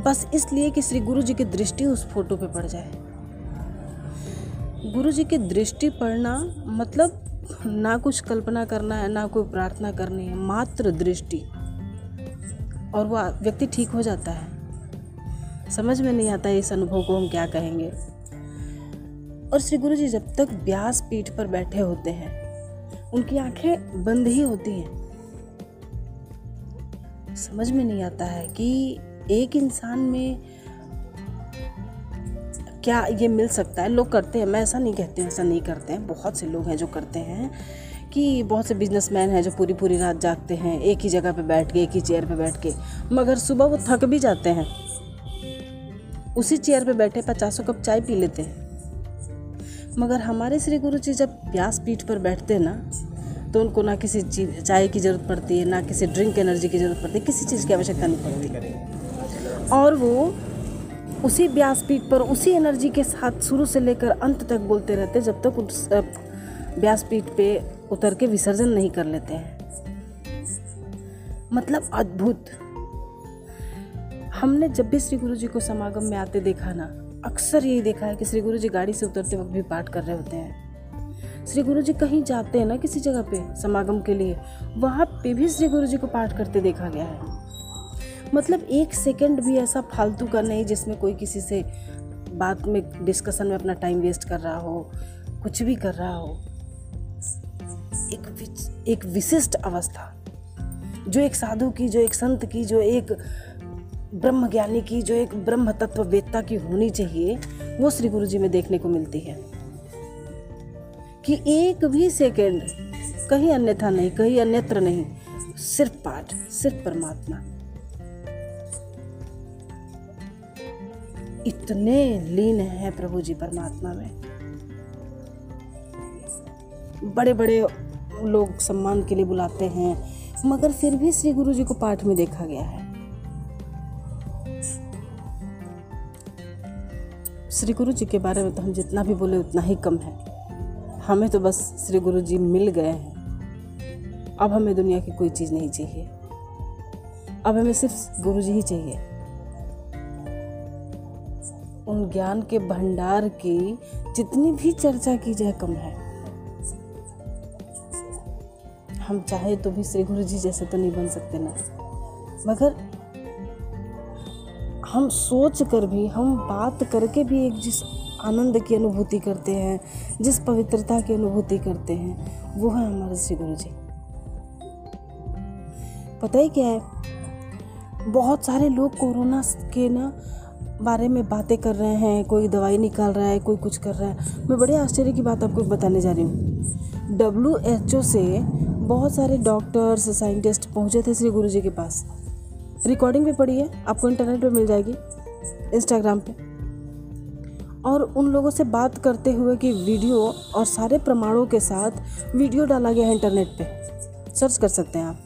बस 0.04 0.28
इसलिए 0.34 0.70
कि 0.70 0.82
श्री 0.82 1.00
गुरु 1.00 1.22
जी 1.22 1.34
की 1.34 1.46
दृष्टि 1.46 1.86
उस 1.86 2.08
फ़ोटो 2.08 2.36
पे 2.36 2.48
पड़ 2.48 2.66
जाए। 2.66 2.92
गुरु 4.94 5.12
जी 5.12 5.24
की 5.24 5.38
दृष्टि 5.38 5.90
पड़ना 5.90 6.54
मतलब 6.66 7.22
ना 7.66 7.98
कुछ 7.98 8.20
कल्पना 8.20 8.66
करना 8.66 8.96
है, 8.96 9.12
ना 9.12 9.28
कोई 9.28 9.44
प्रार्थना 9.44 9.92
करनी 9.92 10.26
है, 10.26 10.36
मात्र 10.36 10.92
दृष्टि। 10.92 11.44
और 12.96 13.06
वो 13.06 13.18
व्यक्ति 13.44 13.66
ठीक 13.66 13.90
हो 13.90 14.02
जाता 14.02 14.32
है। 14.32 14.60
समझ 15.72 16.02
में 16.02 16.14
नहीं 16.14 16.30
आता 16.30 16.50
इस 16.50 16.74
अनुभव 16.74 17.02
को 17.02 17.18
हम 17.18 17.30
क्या 17.30 17.46
कहेंगे। 17.46 17.90
और 19.50 19.60
श्री 19.60 19.78
गुरु 19.78 19.96
जी 19.96 20.08
जब 20.08 20.36
तक 20.36 20.48
व्यास 20.64 21.02
पीठ 21.10 21.30
पर 21.30 21.48
बैठे 21.48 21.80
होते 21.80 22.10
हैं, 22.12 22.40
उनकी 23.12 23.38
आँखें 23.38 24.04
बंद 24.04 24.28
ही 24.28 24.42
होती 24.42 24.72
हैं। 24.72 25.10
समझ 27.36 27.72
में 27.72 27.84
नहीं 27.84 28.04
आता 28.04 28.26
है 28.26 28.48
कि 28.48 29.00
एक 29.32 29.56
इंसान 29.56 30.00
में 30.00 30.42
क्या 32.84 33.06
ये 33.06 33.28
मिल 33.28 33.48
सकता 33.48 33.82
है। 33.82 33.90
लोग 33.90 34.12
करते 34.12 34.40
हैं, 34.40 34.46
मैं 34.46 34.62
ऐसा 34.62 34.80
नहीं 34.80 34.94
कहती 34.94 35.22
ऐसा 35.22 35.44
नहीं 35.44 35.62
करते 35.62 35.94
हैं। 35.94 36.08
बहुत 36.08 36.38
से 36.38 36.46
लोग 36.46 36.68
हैं 36.68 36.78
जो 36.78 36.88
करते 36.88 37.20
हैं। 37.20 37.52
कि 38.14 38.44
बहुत 38.44 38.66
से 38.66 38.76
बिजनेसमैन 38.76 39.30
हैं 39.30 39.42
जो 39.44 39.52
पूरी 39.52 39.74
पूरी 39.74 39.98
रात 39.98 40.20
जागते 40.22 40.56
हैं, 40.56 40.80
एक 40.82 41.00
ही 41.00 41.10
जगह 41.10 41.32
पे 41.32 41.42
बैठ 41.44 41.72
के, 41.72 41.82
एक 41.84 41.90
ही 41.90 42.02
चेयर 42.02 42.26
पे 42.26 42.36
बैठ 42.36 42.62
के, 42.62 42.72
मगर 43.12 43.38
सुबह 43.38 43.66
वो 43.66 43.78
थक 43.90 44.06
भी 44.06 44.20
जाते 44.20 44.50
हैं। 44.50 44.66
उसी 46.38 46.58
चेयर 46.58 46.86
पे 46.86 46.94
बैठे 46.94 47.22
पचासों 47.22 47.64
कप 47.64 47.82
चाय 47.82 48.02
पी 48.02 48.16
लेते 48.16 48.42
हैं। 48.42 48.68
मगर 50.00 50.20
हमारे 50.22 50.60
श्री 50.60 50.78
गुरु 50.80 50.98
जी 50.98 51.14
जब 51.14 51.40
व्यास 51.52 51.80
पीठ 51.86 52.04
पर 52.04 52.20
बैठते 52.20 52.54
हैं 52.54 52.62
ना 52.62 52.74
तो 53.54 53.62
उनको 53.62 53.82
ना 53.82 53.96
किसी 53.96 54.22
चीज़ 54.22 54.62
चाय 54.62 54.88
की 54.88 55.00
ज़रूरत 55.00 55.28
पड़ती 55.30 55.58
है, 55.60 55.66
ना 55.66 55.82
किसी 55.82 56.06
ड्रिंक 56.08 56.38
एनर्जी 56.40 56.70
की 56.70 56.78
ज़रूरत 56.78 57.02
पड़ती 57.04 57.20
है, 57.20 57.26
किसी 57.26 57.46
चीज़ 57.46 57.68
की 57.68 57.74
आवश्यकता 57.74 58.08
नहीं 58.08 58.50
पड़ती। 58.50 59.70
और 59.72 59.96
वो 59.96 60.34
उसी 61.26 61.48
व्यासपीठ 61.48 62.02
पर, 62.02 62.22
उसी 62.22 62.52
एनर्जी 62.52 62.90
के 62.90 63.04
साथ 63.04 63.42
शुरू 63.42 63.66
से 63.66 63.80
लेकर 63.80 64.10
अंत 64.10 64.44
तक 64.50 64.60
बोलते 64.68 64.96
रहते 64.96 65.22
जब 65.22 65.42
तक 65.44 65.60
उस 65.60 65.88
व्यासपीठ 66.78 67.24
पे 67.38 67.48
उतर 67.92 68.14
के 68.14 68.28
विसर्जन 68.28 68.70
नहीं 68.70 68.90
कर 68.90 69.06
लेते 69.06 69.34
हैं। 69.34 69.60
मतलब 71.54 71.90
अद्भुत। 71.94 72.46
हमने 74.36 74.70
जब 74.70 74.90
भी 74.90 75.00
श्री 75.00 75.18
गुरु 75.18 75.36
जी 75.36 75.48
को 75.48 75.60
समागम 75.60 76.04
में 76.04 76.18
आते 76.18 76.40
देखा 76.40 76.74
ना, 76.74 76.84
अक्सर 77.26 77.66
यही 77.66 77.82
देखा 77.82 78.06
है 78.06 78.16
कि 78.16 78.26
श्री 78.26 78.42
गुरु 78.42 78.58
जी 78.58 78.70
गाड़ी 78.70 78.94
से 78.94 79.06
उतरते 79.06 79.36
वक्त 79.36 79.50
भी 79.50 79.62
पाठ 79.62 79.90
कर 79.90 80.04
रहे 80.04 80.16
होते 80.18 80.38
हैं। 80.38 81.46
श्री 81.46 81.64
गुरु 81.64 81.82
जी 81.82 81.94
कहीं 81.94 82.24
जाते 82.24 82.60
हैं 82.60 82.66
ना 82.66 82.78
किसी 82.78 83.00
जगह 83.00 83.22
पे 83.22 83.62
समागम 83.62 84.02
के 84.02 84.14
लिए, 84.14 84.38
वहाँ 84.78 85.06
पे 85.06 85.34
भी 85.34 85.50
श्री 85.50 85.68
गुरु 85.68 85.86
जी 85.86 85.98
को 85.98 86.08
पाठ 86.08 86.38
करते 86.38 86.62
देखा 86.62 86.90
गया 86.90 87.04
है। 87.04 87.20
मतलब 88.36 88.62
एक 88.62 88.94
सेकंड 88.94 89.42
भी 89.42 89.58
ऐसा 89.58 89.82
फालतू 89.82 90.26
का 90.26 90.42
नहीं 90.42 90.66
जिसमें 90.66 90.98
कोई 90.98 91.14
किसी 91.14 91.42
से 91.42 91.64
बात 92.30 92.68
में 92.68 93.06
डिस्कशन 93.06 93.48
में 93.48 93.56
अपना 93.56 93.74
टाइम 93.74 94.00
वेस्ट 94.00 94.24
कर 94.24 94.40
रहा 94.40 94.58
हो, 94.58 94.92
कुछ 95.44 95.64
भी 95.64 95.76
कर 95.76 95.94
रहा 95.94 96.16
हो। 96.16 96.42
एक 98.14 98.46
एक 98.88 99.06
विशिष्ट 99.06 99.56
अवस्था, 99.56 100.26
जो 101.08 101.22
एक 101.22 101.36
साधु 101.36 101.70
की, 101.70 101.90
जो 101.90 102.00
एक 102.00 102.14
संत 102.14 102.46
की, 102.46 102.66
जो 102.66 102.82
एक 102.82 103.12
ब्रह्म 104.14 104.50
ज्ञानी 104.50 104.82
की, 104.82 105.02
जो 105.02 105.14
एक 105.14 105.36
ब्रह्म 105.36 105.72
तत्व 105.72 106.04
वेदता 106.04 106.42
की 106.42 106.56
होनी 106.56 106.90
चाहिए, 106.90 107.36
वो 107.80 107.90
श्री 107.90 108.10
गुरु 108.10 108.26
जी 108.26 108.38
में 108.38 108.52
देखने 108.52 108.78
को 108.78 108.90
मिलती 108.90 109.20
है। 109.20 109.46
कि 111.26 111.42
एक 111.48 111.86
भी 111.86 112.10
सेकंड 112.10 112.64
कहीं 113.30 113.52
अन्यथा 113.52 113.90
नहीं, 113.90 114.12
कहीं 114.12 114.42
अन्यत्र 114.42 114.82
नहीं, 114.82 115.06
सिर्फ़ 115.58 115.94
पाठ, 115.94 116.36
सिर्फ़ 116.36 116.86
परमात्मा। 116.86 117.38
इतने 121.48 122.22
लीन 122.22 122.60
है 122.60 122.92
प्रभु 122.92 123.22
जी 123.22 123.34
परमात्मा 123.34 123.94
में। 123.94 124.22
बड़े 127.04 127.34
बड़े 127.34 127.68
लोग 128.24 128.58
सम्मान 128.58 129.04
के 129.04 129.16
लिए 129.16 129.26
बुलाते 129.26 129.66
हैं, 129.66 130.10
मगर 130.46 130.72
फिर 130.72 130.96
भी 130.96 131.12
श्री 131.12 131.34
गुरु 131.34 131.54
जी 131.54 131.64
को 131.64 131.74
पाठ 131.74 132.04
में 132.04 132.18
देखा 132.18 132.46
गया 132.46 132.64
है। 132.64 132.90
श्री 137.52 137.74
गुरु 137.74 137.92
जी 137.92 138.06
के 138.06 138.20
बारे 138.20 138.44
में 138.44 138.56
तो 138.56 138.62
हम 138.62 138.74
जितना 138.74 139.04
भी 139.04 139.14
बोले 139.14 139.38
उतना 139.38 139.62
ही 139.62 139.76
कम 139.76 139.98
है। 139.98 140.30
हमें 141.00 141.30
तो 141.30 141.40
बस 141.40 141.86
श्री 141.88 142.00
गुरु 142.00 142.22
जी 142.22 142.38
मिल 142.38 142.68
गए 142.68 142.88
हैं। 142.88 143.20
अब 144.38 144.54
हमें 144.54 144.76
दुनिया 144.76 145.00
की 145.00 145.12
कोई 145.12 145.30
चीज़ 145.30 145.54
नहीं 145.54 145.70
चाहिए। 145.70 146.06
अब 147.46 147.58
हमें 147.58 147.74
सिर्फ़ 147.74 148.22
गुरु 148.22 148.42
जी 148.42 148.52
ही 148.52 148.62
चाहिए। 148.62 148.94
उन 151.88 152.10
ज्ञान 152.14 152.42
के 152.42 152.60
भंडार 152.60 153.30
की 153.30 153.80
जितनी 154.16 154.52
भी 154.52 154.72
चर्चा 154.72 155.16
की 155.16 155.34
जाए 155.34 155.52
कम 155.52 155.74
है। 155.74 155.99
हम 159.10 159.20
चाहे 159.20 159.56
तो 159.56 159.72
भी 159.72 159.84
श्री 159.84 160.04
गुरु 160.04 160.24
जी 160.24 160.40
जैसे 160.40 160.66
तो 160.66 160.78
नहीं 160.78 160.92
बन 160.92 161.08
सकते 161.08 161.40
ना। 161.40 161.54
मगर 162.48 162.76
हम 164.90 165.10
सोच 165.10 165.64
कर 165.64 165.86
भी, 165.86 166.08
हम 166.08 166.36
बात 166.38 166.84
करके 166.84 167.24
भी 167.24 167.46
एक 167.48 167.54
जिस 167.54 167.82
आनंद 168.22 168.64
की 168.64 168.76
अनुभूति 168.76 169.20
करते 169.20 169.56
हैं, 169.56 169.80
जिस 170.22 170.40
पवित्रता 170.40 171.00
की 171.02 171.14
अनुभूति 171.14 171.58
करते 171.58 171.94
हैं, 171.94 172.58
वो 172.58 172.70
है 172.70 172.86
हमारे 172.86 173.16
श्री 173.16 173.36
गुरु 173.36 173.56
जी 173.56 173.72
पता 176.22 176.40
ही 176.40 176.50
क्या 176.50 176.68
है? 176.68 176.82
बहुत 178.08 178.46
सारे 178.46 178.70
लोग 178.70 178.98
कोरोना 178.98 179.42
के 179.74 179.90
ना 179.90 180.14
बारे 180.82 181.08
में 181.08 181.30
बातें 181.30 181.58
कर 181.58 181.76
रहे 181.76 181.96
हैं, 181.96 182.26
कोई 182.26 182.48
दवाई 182.48 182.78
निकाल 182.78 183.12
रहा 183.12 183.28
है, 183.28 183.40
कोई 183.40 183.58
कुछ 183.58 183.78
कर 183.78 183.96
रहा 183.96 184.10
है। 184.10 184.48
मैं 184.50 184.60
बड़े 184.60 184.76
आश्चर्य 184.78 185.12
की 185.12 185.22
बात 185.22 185.44
आपको 185.44 185.64
बताने 185.64 186.02
जा 186.02 186.12
रही 186.12 186.24
हूँ। 186.24 187.18
डब्ल्यू 187.18 187.58
एच 187.58 187.96
ओ 187.96 188.02
से 188.02 188.24
बहुत 188.90 189.16
सारे 189.16 189.38
डॉक्टर्स 189.38 190.20
साइंटिस्ट 190.20 190.66
पहुँचे 190.66 191.02
थे 191.02 191.14
श्री 191.14 191.30
गुरु 191.30 191.50
जी 191.50 191.62
के 191.62 191.70
पास। 191.70 192.06
रिकॉर्डिंग 192.86 193.26
भी 193.26 193.32
पड़ी 193.32 193.60
है, 193.60 193.86
आपको 193.86 194.10
इंटरनेट 194.10 194.42
पर 194.42 194.50
मिल 194.50 194.68
जाएगी 194.68 194.94
इंस्टाग्राम 195.76 196.20
पे। 196.20 196.32
और 197.90 198.02
उन 198.02 198.28
लोगों 198.28 198.50
से 198.50 198.64
बात 198.64 198.98
करते 198.98 199.32
हुए 199.32 199.56
कि 199.56 199.72
वीडियो 199.72 200.34
और 200.56 200.66
सारे 200.66 200.98
प्रमाणों 200.98 201.46
के 201.46 201.60
साथ 201.60 201.92
वीडियो 202.36 202.66
डाला 202.66 202.92
गया 202.92 203.08
है 203.08 203.14
इंटरनेट 203.14 203.48
पे। 203.48 203.68
सर्च 204.36 204.58
कर 204.58 204.68
सकते 204.68 205.00
हैं 205.00 205.06
आप। 205.06 205.24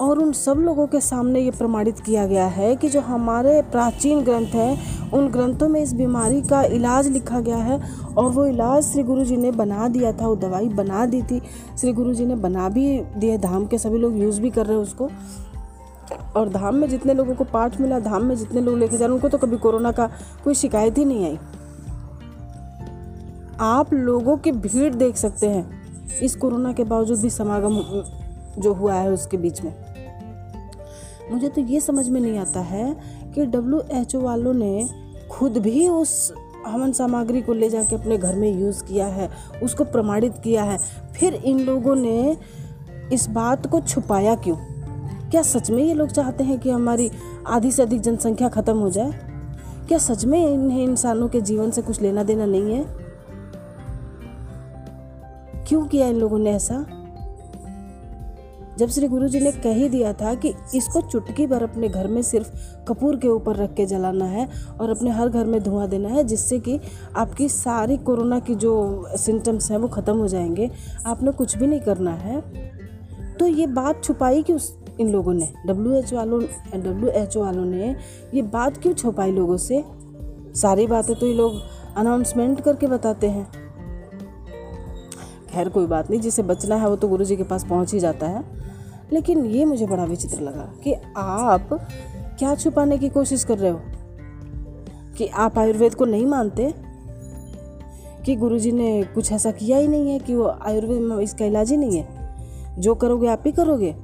और 0.00 0.18
उन 0.18 0.32
सब 0.32 0.56
लोगों 0.58 0.86
के 0.86 1.00
सामने 1.00 1.40
ये 1.40 1.50
प्रमाणित 1.50 2.00
किया 2.00 2.26
गया 2.26 2.46
है 2.46 2.76
कि 2.76 2.88
जो 2.88 3.00
हमारे 3.00 3.62
प्राचीन 3.62 4.20
ग्रंथ 4.20 4.46
हैं, 4.46 5.10
उन 5.10 5.28
ग्रंथों 5.28 5.68
में 5.68 5.80
इस 5.80 5.92
बीमारी 5.92 6.42
का 6.42 6.62
इलाज 6.62 7.08
लिखा 7.08 7.40
गया 7.40 7.56
है 7.56 7.80
और 8.18 8.30
वो 8.30 8.46
इलाज 8.46 8.84
श्री 8.84 9.02
गुरु 9.02 9.24
जी 9.24 9.36
ने 9.36 9.50
बना 9.50 9.88
दिया 9.88 10.12
था, 10.12 10.28
वो 10.28 10.36
दवाई 10.36 10.68
बना 10.68 11.06
दी 11.06 11.22
थी। 11.22 11.42
श्री 11.78 11.92
गुरु 11.92 12.14
जी 12.14 12.26
ने 12.26 12.34
बना 12.34 12.68
भी 12.68 13.00
दिए, 13.00 13.38
धाम 13.38 13.66
के 13.66 13.78
सभी 13.78 13.98
लोग 13.98 14.18
यूज़ 14.18 14.40
भी 14.40 14.50
कर 14.50 14.66
रहे 14.66 14.76
हैं 14.76 14.82
उसको। 14.82 15.08
और 16.36 16.48
धाम 16.48 16.74
में 16.74 16.88
जितने 16.88 17.14
लोगों 17.14 17.34
को 17.34 17.44
पाठ 17.44 17.80
मिला, 17.80 18.00
धाम 18.00 18.24
में 18.24 18.36
जितने 18.36 18.60
लोग 18.60 18.78
लेके 18.78 18.96
जा 18.96 19.06
रहे 19.06 19.14
उनको 19.14 19.28
तो 19.28 19.38
कभी 19.38 19.56
कोरोना 19.56 19.92
का 19.92 20.10
कोई 20.44 20.54
शिकायत 20.54 20.98
ही 20.98 21.04
नहीं 21.04 21.24
आई। 21.24 21.38
आप 23.60 23.92
लोगों 23.92 24.36
की 24.36 24.52
भीड़ 24.52 24.94
देख 24.94 25.16
सकते 25.16 25.46
हैं। 25.46 25.86
इस 26.18 26.36
कोरोना 26.36 26.72
के 26.72 26.84
बावजूद 26.84 27.20
भी 27.20 27.30
समागम 27.30 28.02
जो 28.62 28.72
हुआ 28.72 28.94
है 28.94 29.10
उसके 29.10 29.36
बीच 29.36 29.62
में। 29.62 29.85
मुझे 31.32 31.48
तो 31.48 31.60
ये 31.60 31.80
समझ 31.80 32.08
में 32.08 32.20
नहीं 32.20 32.38
आता 32.38 32.60
है 32.60 32.96
कि 33.34 33.46
डब्ल्यू 33.46 33.82
एच 33.92 34.16
ओ 34.16 34.20
वालों 34.20 34.54
ने 34.54 34.88
खुद 35.30 35.58
भी 35.58 35.88
उस 35.88 36.32
हवन 36.66 36.92
सामग्री 36.92 37.42
को 37.42 37.52
ले 37.52 37.68
जाके 37.70 37.96
अपने 37.96 38.18
घर 38.18 38.34
में 38.34 38.60
यूज़ 38.60 38.84
किया 38.84 39.06
है, 39.06 39.30
उसको 39.62 39.84
प्रमाणित 39.84 40.34
किया 40.44 40.64
है। 40.64 40.78
फिर 41.14 41.34
इन 41.34 41.60
लोगों 41.60 41.96
ने 41.96 42.36
इस 43.12 43.28
बात 43.28 43.66
को 43.66 43.80
छुपाया 43.80 44.34
क्यों? 44.34 44.56
क्या 45.30 45.42
सच 45.42 45.70
में 45.70 45.84
ये 45.84 45.94
लोग 45.94 46.08
चाहते 46.08 46.44
हैं 46.44 46.58
कि 46.58 46.70
हमारी 46.70 47.10
आधी 47.46 47.72
से 47.72 47.82
अधिक 47.82 48.00
जनसंख्या 48.00 48.48
ख़त्म 48.48 48.78
हो 48.78 48.90
जाए? 48.90 49.12
क्या 49.88 49.98
सच 49.98 50.24
में 50.24 50.48
इन्हें 50.48 50.84
इंसानों 50.84 51.28
के 51.28 51.40
जीवन 51.40 51.70
से 51.70 51.82
कुछ 51.82 52.02
लेना 52.02 52.22
देना 52.22 52.46
नहीं 52.46 52.74
है? 52.74 52.84
क्यों 55.68 55.86
किया 55.86 56.08
इन 56.08 56.14
लोगों 56.14 56.38
ने 56.38 56.50
ऐसा? 56.50 56.95
जब 58.78 58.88
श्री 58.88 59.08
गुरु 59.08 59.28
जी 59.28 59.40
ने 59.40 59.52
कह 59.52 59.74
ही 59.74 59.88
दिया 59.88 60.12
था 60.12 60.34
कि 60.34 60.52
इसको 60.74 61.00
चुटकी 61.00 61.46
भर 61.46 61.62
अपने 61.62 61.88
घर 61.88 62.06
में 62.06 62.22
सिर्फ़ 62.22 62.48
कपूर 62.88 63.16
के 63.16 63.28
ऊपर 63.28 63.56
रख 63.56 63.74
के 63.74 63.86
जलाना 63.86 64.24
है 64.24 64.48
और 64.80 64.90
अपने 64.90 65.10
हर 65.10 65.28
घर 65.28 65.46
में 65.46 65.62
धुआँ 65.62 65.88
देना 65.88 66.08
है, 66.08 66.24
जिससे 66.24 66.58
कि 66.58 66.80
आपकी 67.16 67.48
सारी 67.48 67.96
कोरोना 67.96 68.40
की 68.40 68.54
जो 68.54 69.06
सिम्टम्स 69.16 69.70
हैं 69.70 69.78
वो 69.78 69.88
ख़त्म 69.88 70.16
हो 70.16 70.28
जाएँगे। 70.28 70.70
आपने 71.06 71.32
कुछ 71.32 71.56
भी 71.56 71.66
नहीं 71.66 71.80
करना 71.80 72.10
है। 72.10 72.40
तो 73.40 73.46
ये 73.46 73.66
बात 73.66 74.04
छुपाई 74.04 74.42
कि 74.42 74.52
उस 74.52 74.76
इन 75.00 75.10
लोगों 75.10 75.34
ने? 75.34 75.52
डब्ल्यू 75.66 75.94
एच 75.94 76.12
वालों 76.12 76.42
डब्ल्यू 76.80 77.08
एच 77.08 77.36
वालों 77.36 77.64
ने 77.64 77.96
ये 78.34 78.42
बात 78.42 78.76
क्यों 78.76 78.94
छुपाई 78.94 79.32
लोगों 79.32 79.56
से? 79.56 79.84
सारी 80.54 80.86
बातें 80.86 81.16
तो 81.16 81.26
ये 81.26 81.34
लोग 81.34 81.60
अनाउंसमेंट 81.96 82.60
करके 82.60 82.86
बताते 82.86 83.26
हैं। 83.26 83.48
खैर, 85.50 85.68
कोई 85.68 85.86
बात 85.86 86.10
नहीं, 86.10 86.20
जिसे 86.20 86.42
बचना 86.42 86.76
है 86.76 86.88
वो 86.88 86.96
तो 86.96 87.08
गुरु 87.08 87.24
जी 87.24 87.36
के 87.36 87.42
पास 87.42 87.64
पहुँच 87.64 87.94
ही 87.94 88.00
जाता 88.00 88.26
है। 88.26 88.65
लेकिन 89.12 89.46
ये 89.46 89.64
मुझे 89.64 89.86
बड़ा 89.86 90.04
विचित्र 90.04 90.40
लगा 90.40 90.72
कि 90.84 90.94
आप 91.16 91.86
क्या 92.38 92.54
छुपाने 92.54 92.98
की 92.98 93.08
कोशिश 93.08 93.44
कर 93.44 93.58
रहे 93.58 93.70
हो? 93.70 93.80
कि 95.18 95.26
आप 95.26 95.58
आयुर्वेद 95.58 95.94
को 95.94 96.04
नहीं 96.04 96.26
मानते? 96.26 96.74
कि 98.24 98.36
गुरुजी 98.36 98.72
ने 98.72 99.02
कुछ 99.02 99.32
ऐसा 99.32 99.50
किया 99.50 99.78
ही 99.78 99.88
नहीं 99.88 100.10
है 100.10 100.18
कि 100.18 100.34
वो 100.34 100.46
आयुर्वेद 100.62 101.00
में 101.00 101.16
इसका 101.16 101.44
इलाज 101.44 101.70
ही 101.70 101.76
नहीं 101.76 101.98
है? 101.98 102.36
जो 102.78 102.94
करोगे 102.94 103.28
आप 103.28 103.42
ही 103.46 103.52
करोगे। 103.52 103.96